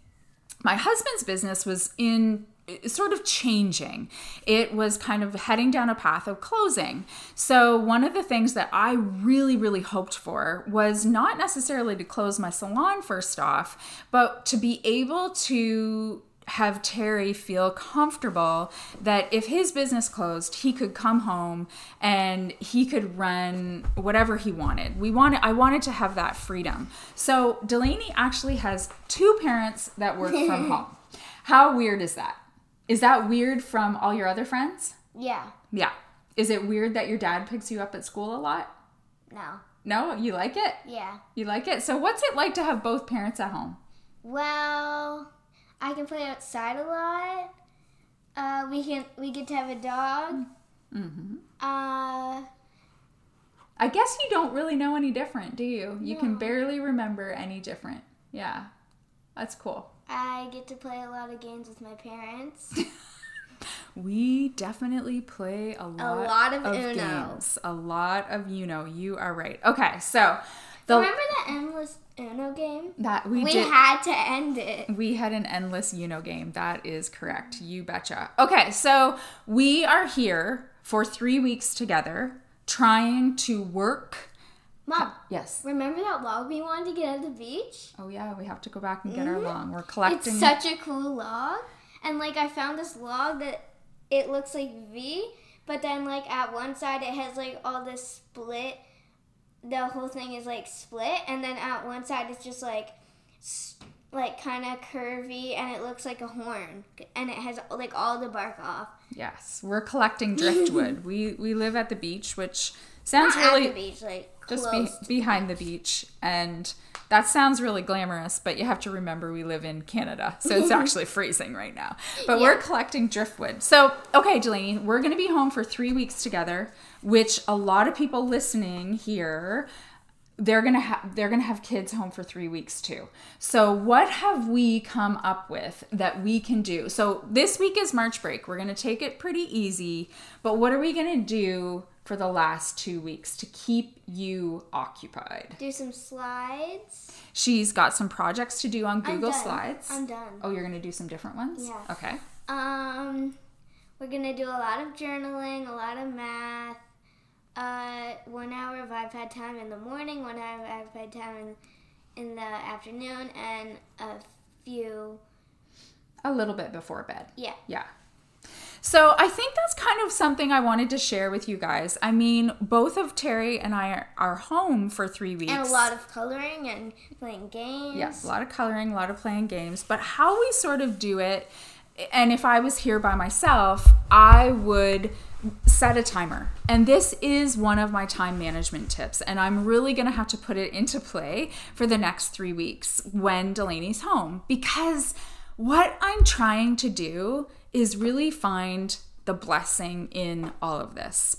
my 0.63 0.75
husband's 0.75 1.23
business 1.23 1.65
was 1.65 1.93
in 1.97 2.45
sort 2.87 3.11
of 3.11 3.25
changing. 3.25 4.09
It 4.47 4.73
was 4.73 4.97
kind 4.97 5.23
of 5.23 5.35
heading 5.35 5.71
down 5.71 5.89
a 5.89 5.95
path 5.95 6.27
of 6.27 6.39
closing. 6.39 7.05
So, 7.35 7.77
one 7.77 8.03
of 8.03 8.13
the 8.13 8.23
things 8.23 8.53
that 8.53 8.69
I 8.71 8.93
really, 8.93 9.57
really 9.57 9.81
hoped 9.81 10.17
for 10.17 10.63
was 10.67 11.05
not 11.05 11.37
necessarily 11.37 11.95
to 11.97 12.03
close 12.03 12.39
my 12.39 12.49
salon 12.49 13.01
first 13.01 13.39
off, 13.39 14.05
but 14.11 14.45
to 14.47 14.57
be 14.57 14.79
able 14.85 15.31
to 15.31 16.21
have 16.47 16.81
Terry 16.81 17.33
feel 17.33 17.71
comfortable 17.71 18.71
that 19.01 19.31
if 19.31 19.47
his 19.47 19.71
business 19.71 20.09
closed, 20.09 20.55
he 20.55 20.73
could 20.73 20.93
come 20.93 21.21
home 21.21 21.67
and 22.01 22.51
he 22.59 22.85
could 22.85 23.17
run 23.17 23.85
whatever 23.95 24.37
he 24.37 24.51
wanted. 24.51 24.99
We 24.99 25.11
wanted 25.11 25.39
I 25.41 25.53
wanted 25.53 25.81
to 25.83 25.91
have 25.91 26.15
that 26.15 26.35
freedom. 26.35 26.89
So 27.15 27.59
Delaney 27.65 28.11
actually 28.15 28.57
has 28.57 28.89
two 29.07 29.37
parents 29.41 29.91
that 29.97 30.17
work 30.17 30.31
from 30.31 30.67
home. 30.69 30.97
How 31.43 31.75
weird 31.75 32.01
is 32.01 32.15
that? 32.15 32.35
Is 32.87 32.99
that 32.99 33.29
weird 33.29 33.63
from 33.63 33.95
all 33.97 34.13
your 34.13 34.27
other 34.27 34.45
friends? 34.45 34.95
Yeah. 35.17 35.47
Yeah. 35.71 35.91
Is 36.35 36.49
it 36.49 36.67
weird 36.67 36.93
that 36.95 37.07
your 37.07 37.17
dad 37.17 37.47
picks 37.47 37.71
you 37.71 37.79
up 37.79 37.95
at 37.95 38.05
school 38.05 38.35
a 38.35 38.39
lot? 38.39 38.75
No. 39.31 39.59
No, 39.85 40.15
you 40.15 40.33
like 40.33 40.55
it? 40.55 40.73
Yeah. 40.85 41.19
You 41.35 41.45
like 41.45 41.67
it? 41.67 41.83
So 41.83 41.97
what's 41.97 42.23
it 42.23 42.35
like 42.35 42.53
to 42.55 42.63
have 42.63 42.81
both 42.83 43.05
parents 43.07 43.39
at 43.39 43.51
home? 43.51 43.77
Well, 44.23 45.31
I 45.83 45.93
can 45.93 46.05
play 46.05 46.23
outside 46.23 46.77
a 46.77 46.83
lot. 46.83 47.53
Uh, 48.37 48.67
we 48.71 48.83
can 48.83 49.03
we 49.17 49.31
get 49.31 49.47
to 49.49 49.55
have 49.55 49.69
a 49.69 49.75
dog. 49.75 50.45
Mhm. 50.95 51.39
Uh, 51.61 52.43
I 53.77 53.87
guess 53.91 54.17
you 54.23 54.29
don't 54.29 54.53
really 54.53 54.75
know 54.77 54.95
any 54.95 55.11
different, 55.11 55.57
do 55.57 55.63
you? 55.65 55.99
You 56.01 56.15
can 56.15 56.37
barely 56.37 56.79
remember 56.79 57.31
any 57.31 57.59
different. 57.59 58.01
Yeah. 58.31 58.65
That's 59.35 59.55
cool. 59.55 59.91
I 60.07 60.47
get 60.53 60.67
to 60.67 60.75
play 60.75 61.03
a 61.03 61.09
lot 61.09 61.33
of 61.33 61.41
games 61.41 61.67
with 61.67 61.81
my 61.81 61.93
parents. 61.93 62.79
We 63.95 64.49
definitely 64.49 65.21
play 65.21 65.75
a 65.75 65.87
lot, 65.87 66.27
lot 66.27 66.53
of 66.53 66.65
Uno. 66.65 66.93
games. 66.95 67.59
A 67.63 67.71
lot 67.71 68.29
of 68.31 68.49
Uno. 68.49 68.85
You 68.85 69.17
are 69.17 69.33
right. 69.33 69.59
Okay, 69.63 69.99
so 69.99 70.39
the 70.87 70.95
Remember 70.95 71.21
that 71.37 71.45
endless 71.49 71.97
Uno 72.19 72.53
game? 72.53 72.91
that 72.99 73.27
we, 73.29 73.43
We, 73.43 73.53
did 73.53 73.67
had 73.67 74.01
to 74.03 74.11
end 74.15 74.57
it. 74.57 74.89
we 74.95 75.15
had 75.15 75.31
an 75.33 75.45
endless 75.45 75.93
Uno 75.93 76.21
game. 76.21 76.51
That 76.51 76.85
is 76.85 77.09
correct. 77.09 77.59
You 77.61 77.83
betcha. 77.83 78.29
Okay, 78.37 78.69
so 78.71 79.17
we 79.47 79.83
are 79.83 80.05
here 80.07 80.69
for 80.81 81.03
three 81.03 81.39
weeks 81.39 81.73
together 81.73 82.33
trying 82.67 83.35
to 83.37 83.61
work. 83.63 84.29
Mom, 84.85 85.11
Yes. 85.29 85.61
remember 85.63 86.01
that 86.01 86.21
log 86.23 86.49
we 86.49 86.61
wanted 86.61 86.93
to 86.93 87.01
get 87.01 87.15
at 87.15 87.21
the 87.21 87.29
beach? 87.29 87.91
Oh 87.97 88.09
yeah, 88.09 88.33
we 88.37 88.45
have 88.45 88.61
to 88.61 88.69
go 88.69 88.79
back 88.79 89.05
and 89.05 89.15
get 89.15 89.27
our 89.27 89.39
log. 89.39 89.71
We're 89.71 89.81
collecting. 89.81 90.33
Mm-hmm. 90.33 90.43
It's 90.43 90.63
such 90.63 90.73
a 90.73 90.77
cool 90.77 91.15
log. 91.15 91.59
And 92.03 92.19
like 92.19 92.35
I 92.37 92.49
found 92.49 92.77
this 92.77 92.97
log 92.97 93.39
that 93.39 93.63
it 94.11 94.29
looks 94.29 94.53
like 94.53 94.91
V, 94.91 95.25
but 95.65 95.81
then 95.81 96.03
like 96.05 96.29
at 96.29 96.53
one 96.53 96.75
side 96.75 97.01
it 97.01 97.13
has 97.13 97.37
like 97.37 97.59
all 97.63 97.83
this 97.85 98.05
split. 98.05 98.77
The 99.63 99.87
whole 99.87 100.07
thing 100.07 100.33
is 100.33 100.45
like 100.45 100.67
split, 100.67 101.19
and 101.27 101.43
then 101.43 101.57
at 101.57 101.85
one 101.85 102.05
side 102.05 102.27
it's 102.29 102.43
just 102.43 102.61
like 102.61 102.89
like 104.11 104.41
kind 104.41 104.63
of 104.65 104.79
curvy, 104.81 105.57
and 105.57 105.75
it 105.75 105.81
looks 105.81 106.05
like 106.05 106.21
a 106.21 106.27
horn, 106.27 106.83
and 107.15 107.29
it 107.29 107.37
has 107.37 107.59
like 107.71 107.91
all 107.95 108.19
the 108.19 108.27
bark 108.29 108.59
off. 108.59 108.89
yes, 109.09 109.61
we're 109.63 109.81
collecting 109.81 110.35
driftwood. 110.35 111.03
we 111.05 111.33
we 111.33 111.53
live 111.53 111.75
at 111.75 111.89
the 111.89 111.95
beach, 111.95 112.37
which 112.37 112.73
sounds 113.03 113.35
Not 113.35 113.53
really 113.53 113.71
beach, 113.71 114.01
like 114.01 114.29
just 114.47 114.71
be, 114.71 114.87
behind 115.07 115.49
the 115.49 115.55
beach 115.55 116.05
and 116.21 116.73
that 117.09 117.27
sounds 117.27 117.61
really 117.61 117.81
glamorous 117.81 118.39
but 118.39 118.57
you 118.57 118.65
have 118.65 118.79
to 118.81 118.91
remember 118.91 119.31
we 119.31 119.43
live 119.43 119.63
in 119.63 119.81
canada 119.81 120.35
so 120.39 120.55
it's 120.55 120.71
actually 120.79 121.05
freezing 121.05 121.53
right 121.53 121.75
now. 121.75 121.95
But 122.25 122.39
we're 122.39 122.57
collecting 122.57 123.07
driftwood. 123.07 123.63
So 123.63 123.93
okay 124.13 124.39
delaney 124.39 124.77
we're 124.77 124.99
going 124.99 125.11
to 125.11 125.17
be 125.17 125.27
home 125.27 125.51
for 125.51 125.63
three 125.63 125.93
weeks 125.93 126.23
together 126.23 126.71
which 127.01 127.41
a 127.47 127.55
lot 127.55 127.87
of 127.87 127.95
people 127.95 128.27
listening 128.27 128.93
here 128.93 129.67
they're 130.37 130.63
gonna 130.63 130.79
have 130.79 131.15
they're 131.15 131.29
gonna 131.29 131.43
have 131.43 131.61
kids 131.61 131.91
home 131.91 132.09
for 132.09 132.23
three 132.23 132.47
weeks 132.47 132.81
too. 132.81 133.07
So 133.37 133.71
what 133.71 134.09
have 134.09 134.47
we 134.47 134.79
come 134.79 135.17
up 135.17 135.47
with 135.47 135.83
that 135.91 136.23
we 136.23 136.39
can 136.39 136.63
do? 136.63 136.89
So 136.89 137.23
this 137.29 137.59
week 137.59 137.77
is 137.77 137.93
march 137.93 138.19
break. 138.19 138.47
We're 138.47 138.57
gonna 138.57 138.73
take 138.73 139.03
it 139.03 139.19
pretty 139.19 139.41
easy 139.41 140.09
but 140.41 140.57
what 140.57 140.73
are 140.73 140.79
we 140.79 140.91
gonna 140.91 141.21
do 141.21 141.83
for 142.05 142.15
the 142.15 142.27
last 142.27 142.77
two 142.77 142.99
weeks 142.99 143.37
to 143.37 143.45
keep 143.47 144.01
you 144.07 144.65
occupied 144.73 145.55
Do 145.59 145.71
some 145.71 145.91
slides. 145.93 147.17
she's 147.31 147.71
got 147.71 147.93
some 147.93 148.09
projects 148.09 148.61
to 148.61 148.67
do 148.67 148.85
on 148.85 148.97
I'm 148.97 149.01
google 149.15 149.31
done. 149.31 149.43
slides 149.43 149.87
I'm 149.91 150.05
done. 150.05 150.39
oh 150.41 150.49
you're 150.51 150.63
gonna 150.63 150.79
do 150.79 150.91
some 150.91 151.07
different 151.07 151.35
ones 151.37 151.67
Yeah. 151.67 151.81
okay 151.91 152.17
Um, 152.49 153.35
we're 153.99 154.07
gonna 154.07 154.35
do 154.35 154.43
a 154.45 154.59
lot 154.67 154.81
of 154.81 154.93
journaling, 154.95 155.67
a 155.69 155.71
lot 155.71 155.97
of 155.97 156.13
math. 156.13 156.77
Uh, 157.55 158.15
one 158.25 158.51
hour 158.51 158.79
of 158.81 158.89
iPad 158.89 159.29
time 159.33 159.57
in 159.57 159.69
the 159.69 159.77
morning, 159.77 160.23
one 160.23 160.37
hour 160.37 160.59
of 160.65 160.67
iPad 160.93 161.11
time 161.11 161.55
in, 162.17 162.21
in 162.23 162.35
the 162.35 162.41
afternoon, 162.41 163.29
and 163.29 163.77
a 163.99 164.15
few. 164.65 165.19
a 166.25 166.31
little 166.33 166.53
bit 166.55 166.71
before 166.73 167.03
bed 167.03 167.27
Yeah. 167.37 167.53
Yeah. 167.67 167.83
So 168.85 169.15
I 169.17 169.29
think 169.29 169.55
that's 169.55 169.73
kind 169.73 170.01
of 170.05 170.11
something 170.11 170.51
I 170.51 170.59
wanted 170.59 170.89
to 170.89 170.97
share 170.97 171.31
with 171.31 171.47
you 171.47 171.55
guys. 171.55 171.97
I 172.01 172.11
mean, 172.11 172.51
both 172.59 172.97
of 172.97 173.15
Terry 173.15 173.57
and 173.57 173.73
I 173.73 173.91
are, 173.91 174.09
are 174.17 174.35
home 174.35 174.89
for 174.89 175.07
three 175.07 175.37
weeks. 175.37 175.53
And 175.53 175.65
a 175.65 175.71
lot 175.71 175.93
of 175.93 176.05
coloring 176.09 176.67
and 176.67 176.91
playing 177.17 177.47
games. 177.47 177.95
Yes, 177.95 178.25
a 178.25 178.27
lot 178.27 178.41
of 178.41 178.49
coloring, 178.49 178.91
a 178.91 178.95
lot 178.95 179.09
of 179.09 179.15
playing 179.15 179.47
games. 179.47 179.83
But 179.87 180.01
how 180.01 180.37
we 180.37 180.51
sort 180.51 180.81
of 180.81 180.99
do 180.99 181.19
it, 181.19 181.49
and 182.11 182.33
if 182.33 182.43
I 182.43 182.59
was 182.59 182.79
here 182.79 182.99
by 182.99 183.15
myself, 183.15 183.87
I 184.11 184.51
would 184.51 185.11
set 185.65 185.95
a 185.95 186.03
timer. 186.03 186.51
And 186.67 186.85
this 186.85 187.15
is 187.21 187.57
one 187.57 187.79
of 187.79 187.89
my 187.89 188.05
time 188.05 188.37
management 188.37 188.91
tips. 188.91 189.21
And 189.21 189.39
I'm 189.39 189.63
really 189.63 189.93
going 189.93 190.07
to 190.07 190.11
have 190.11 190.27
to 190.27 190.37
put 190.37 190.57
it 190.57 190.73
into 190.73 190.99
play 190.99 191.51
for 191.73 191.87
the 191.87 191.97
next 191.97 192.29
three 192.29 192.51
weeks 192.51 193.01
when 193.13 193.53
Delaney's 193.53 194.01
home. 194.01 194.43
Because 194.49 195.15
what 195.55 195.97
I'm 196.01 196.23
trying 196.23 196.75
to 196.77 196.89
do 196.89 197.47
is 197.71 197.97
really 197.97 198.31
find 198.31 198.95
the 199.25 199.33
blessing 199.33 200.07
in 200.11 200.51
all 200.61 200.79
of 200.79 200.95
this. 200.95 201.37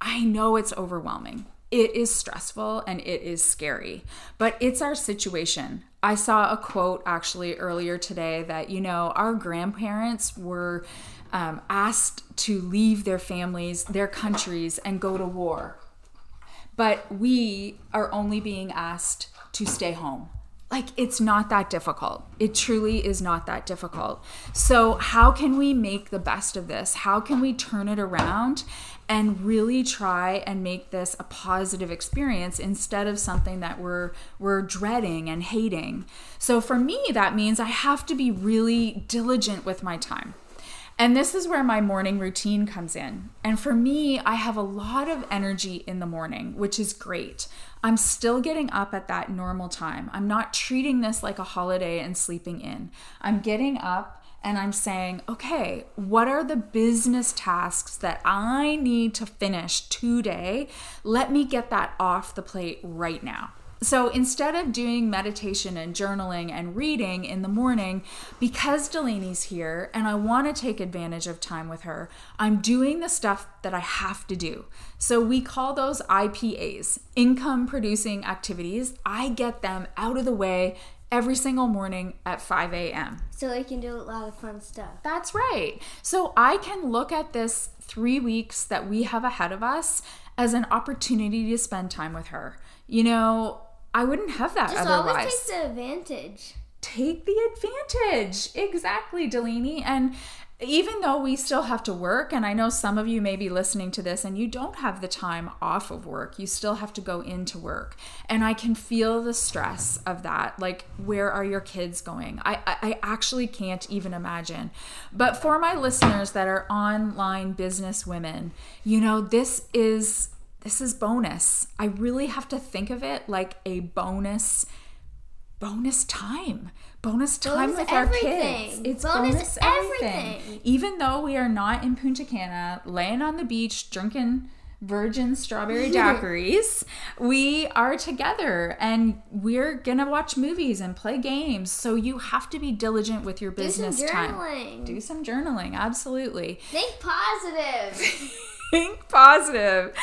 I 0.00 0.24
know 0.24 0.56
it's 0.56 0.72
overwhelming. 0.74 1.46
It 1.70 1.96
is 1.96 2.14
stressful 2.14 2.84
and 2.86 3.00
it 3.00 3.22
is 3.22 3.42
scary, 3.42 4.04
but 4.38 4.56
it's 4.60 4.80
our 4.80 4.94
situation. 4.94 5.84
I 6.02 6.14
saw 6.14 6.52
a 6.52 6.56
quote 6.56 7.02
actually 7.06 7.56
earlier 7.56 7.98
today 7.98 8.44
that, 8.44 8.70
you 8.70 8.80
know, 8.80 9.12
our 9.16 9.34
grandparents 9.34 10.36
were 10.36 10.84
um, 11.32 11.62
asked 11.68 12.36
to 12.38 12.60
leave 12.60 13.04
their 13.04 13.18
families, 13.18 13.84
their 13.84 14.06
countries, 14.06 14.78
and 14.78 15.00
go 15.00 15.18
to 15.18 15.24
war. 15.24 15.78
But 16.76 17.10
we 17.10 17.80
are 17.92 18.12
only 18.12 18.40
being 18.40 18.70
asked 18.70 19.28
to 19.52 19.66
stay 19.66 19.92
home. 19.92 20.28
Like, 20.70 20.86
it's 20.96 21.20
not 21.20 21.50
that 21.50 21.70
difficult. 21.70 22.24
It 22.40 22.54
truly 22.54 23.06
is 23.06 23.22
not 23.22 23.46
that 23.46 23.64
difficult. 23.64 24.24
So, 24.52 24.94
how 24.94 25.30
can 25.30 25.56
we 25.56 25.72
make 25.72 26.10
the 26.10 26.18
best 26.18 26.56
of 26.56 26.66
this? 26.66 26.94
How 26.94 27.20
can 27.20 27.40
we 27.40 27.52
turn 27.52 27.86
it 27.86 27.98
around 27.98 28.64
and 29.08 29.42
really 29.42 29.84
try 29.84 30.42
and 30.46 30.64
make 30.64 30.90
this 30.90 31.14
a 31.20 31.24
positive 31.24 31.90
experience 31.90 32.58
instead 32.58 33.06
of 33.06 33.18
something 33.18 33.60
that 33.60 33.78
we're 33.78 34.12
we're 34.38 34.62
dreading 34.62 35.28
and 35.30 35.44
hating? 35.44 36.06
So, 36.38 36.60
for 36.60 36.78
me, 36.78 37.00
that 37.12 37.36
means 37.36 37.60
I 37.60 37.66
have 37.66 38.04
to 38.06 38.14
be 38.14 38.30
really 38.32 39.04
diligent 39.06 39.64
with 39.64 39.82
my 39.82 39.96
time. 39.96 40.34
And 40.96 41.16
this 41.16 41.34
is 41.34 41.48
where 41.48 41.64
my 41.64 41.80
morning 41.80 42.20
routine 42.20 42.66
comes 42.66 42.94
in. 42.94 43.30
And 43.42 43.58
for 43.58 43.74
me, 43.74 44.20
I 44.20 44.34
have 44.34 44.56
a 44.56 44.62
lot 44.62 45.08
of 45.08 45.26
energy 45.28 45.82
in 45.88 45.98
the 45.98 46.06
morning, 46.06 46.56
which 46.56 46.78
is 46.78 46.92
great. 46.92 47.48
I'm 47.82 47.96
still 47.96 48.40
getting 48.40 48.70
up 48.70 48.94
at 48.94 49.08
that 49.08 49.28
normal 49.28 49.68
time. 49.68 50.08
I'm 50.12 50.28
not 50.28 50.52
treating 50.52 51.00
this 51.00 51.22
like 51.22 51.40
a 51.40 51.44
holiday 51.44 51.98
and 51.98 52.16
sleeping 52.16 52.60
in. 52.60 52.90
I'm 53.20 53.40
getting 53.40 53.76
up 53.78 54.24
and 54.44 54.56
I'm 54.56 54.72
saying, 54.72 55.22
okay, 55.28 55.86
what 55.96 56.28
are 56.28 56.44
the 56.44 56.56
business 56.56 57.32
tasks 57.32 57.96
that 57.96 58.20
I 58.24 58.76
need 58.76 59.14
to 59.14 59.26
finish 59.26 59.80
today? 59.88 60.68
Let 61.02 61.32
me 61.32 61.44
get 61.44 61.70
that 61.70 61.94
off 61.98 62.34
the 62.34 62.42
plate 62.42 62.78
right 62.82 63.22
now. 63.22 63.52
So 63.82 64.08
instead 64.08 64.54
of 64.54 64.72
doing 64.72 65.10
meditation 65.10 65.76
and 65.76 65.94
journaling 65.94 66.50
and 66.50 66.74
reading 66.74 67.24
in 67.24 67.42
the 67.42 67.48
morning, 67.48 68.02
because 68.40 68.88
Delaney's 68.88 69.44
here 69.44 69.90
and 69.92 70.06
I 70.06 70.14
want 70.14 70.54
to 70.54 70.58
take 70.58 70.80
advantage 70.80 71.26
of 71.26 71.40
time 71.40 71.68
with 71.68 71.82
her, 71.82 72.08
I'm 72.38 72.60
doing 72.60 73.00
the 73.00 73.08
stuff 73.08 73.46
that 73.62 73.74
I 73.74 73.80
have 73.80 74.26
to 74.28 74.36
do. 74.36 74.64
So 74.96 75.20
we 75.20 75.40
call 75.40 75.74
those 75.74 76.00
IPAs, 76.02 76.98
income 77.14 77.66
producing 77.66 78.24
activities. 78.24 78.94
I 79.04 79.28
get 79.28 79.60
them 79.60 79.86
out 79.96 80.16
of 80.16 80.24
the 80.24 80.32
way 80.32 80.76
every 81.12 81.36
single 81.36 81.68
morning 81.68 82.14
at 82.26 82.40
5 82.40 82.72
a.m. 82.72 83.18
So 83.30 83.50
I 83.50 83.62
can 83.62 83.80
do 83.80 83.94
a 83.94 84.02
lot 84.02 84.26
of 84.26 84.34
fun 84.34 84.60
stuff. 84.60 85.02
That's 85.02 85.34
right. 85.34 85.80
So 86.02 86.32
I 86.36 86.56
can 86.56 86.90
look 86.90 87.12
at 87.12 87.32
this 87.32 87.70
three 87.80 88.18
weeks 88.18 88.64
that 88.64 88.88
we 88.88 89.04
have 89.04 89.24
ahead 89.24 89.52
of 89.52 89.62
us 89.62 90.02
as 90.36 90.54
an 90.54 90.66
opportunity 90.70 91.48
to 91.50 91.58
spend 91.58 91.90
time 91.90 92.14
with 92.14 92.28
her. 92.28 92.58
You 92.86 93.04
know, 93.04 93.60
I 93.94 94.04
wouldn't 94.04 94.32
have 94.32 94.54
that 94.56 94.72
Just 94.72 94.86
otherwise. 94.86 95.16
always 95.16 95.46
take 95.46 95.46
the 95.46 95.66
advantage. 95.66 96.54
Take 96.80 97.24
the 97.24 97.50
advantage. 97.54 98.50
Exactly, 98.54 99.26
Delaney. 99.28 99.82
And 99.82 100.14
even 100.60 101.00
though 101.00 101.18
we 101.18 101.36
still 101.36 101.62
have 101.62 101.82
to 101.84 101.92
work, 101.92 102.32
and 102.32 102.46
I 102.46 102.52
know 102.52 102.68
some 102.68 102.96
of 102.98 103.08
you 103.08 103.20
may 103.20 103.36
be 103.36 103.48
listening 103.48 103.90
to 103.92 104.02
this 104.02 104.24
and 104.24 104.38
you 104.38 104.46
don't 104.46 104.76
have 104.76 105.00
the 105.00 105.08
time 105.08 105.50
off 105.60 105.90
of 105.90 106.06
work, 106.06 106.38
you 106.38 106.46
still 106.46 106.76
have 106.76 106.92
to 106.94 107.00
go 107.00 107.20
into 107.20 107.58
work. 107.58 107.96
And 108.28 108.44
I 108.44 108.54
can 108.54 108.74
feel 108.74 109.22
the 109.22 109.34
stress 109.34 109.98
of 110.06 110.22
that. 110.22 110.58
Like, 110.58 110.84
where 110.96 111.30
are 111.30 111.44
your 111.44 111.60
kids 111.60 112.00
going? 112.00 112.40
I, 112.44 112.60
I 112.66 112.98
actually 113.02 113.46
can't 113.46 113.88
even 113.90 114.14
imagine. 114.14 114.70
But 115.12 115.36
for 115.36 115.58
my 115.58 115.74
listeners 115.74 116.32
that 116.32 116.46
are 116.48 116.66
online 116.70 117.52
business 117.52 118.06
women, 118.06 118.52
you 118.84 119.00
know, 119.00 119.20
this 119.20 119.66
is 119.72 120.28
this 120.64 120.80
is 120.80 120.94
bonus. 120.94 121.68
I 121.78 121.86
really 121.86 122.26
have 122.26 122.48
to 122.48 122.58
think 122.58 122.90
of 122.90 123.04
it 123.04 123.28
like 123.28 123.56
a 123.64 123.80
bonus 123.80 124.66
bonus 125.60 126.04
time 126.04 126.70
bonus 127.04 127.38
time 127.38 127.70
bonus 127.70 127.76
with 127.78 127.92
everything. 127.92 128.28
our 128.28 128.42
kids. 128.42 128.80
It's 128.84 129.04
bonus, 129.04 129.34
bonus 129.34 129.58
everything. 129.60 130.36
everything. 130.36 130.60
Even 130.64 130.98
though 130.98 131.20
we 131.20 131.36
are 131.36 131.48
not 131.48 131.84
in 131.84 131.96
Punta 131.96 132.24
Cana, 132.24 132.80
laying 132.86 133.20
on 133.20 133.36
the 133.36 133.44
beach, 133.44 133.90
drinking 133.90 134.48
virgin 134.80 135.36
strawberry 135.36 135.90
daiquiris, 135.92 136.84
we 137.18 137.66
are 137.68 137.96
together 137.96 138.76
and 138.80 139.20
we're 139.30 139.74
gonna 139.74 140.08
watch 140.08 140.38
movies 140.38 140.80
and 140.80 140.96
play 140.96 141.18
games. 141.18 141.70
So 141.70 141.94
you 141.94 142.18
have 142.18 142.48
to 142.50 142.58
be 142.58 142.72
diligent 142.72 143.22
with 143.24 143.42
your 143.42 143.50
business 143.50 144.00
Do 144.00 144.08
time. 144.08 144.84
Do 144.84 145.00
some 145.00 145.22
journaling, 145.22 145.74
absolutely. 145.74 146.58
Think 146.70 146.94
positive. 147.00 148.30
Think 148.70 149.08
positive. 149.08 149.94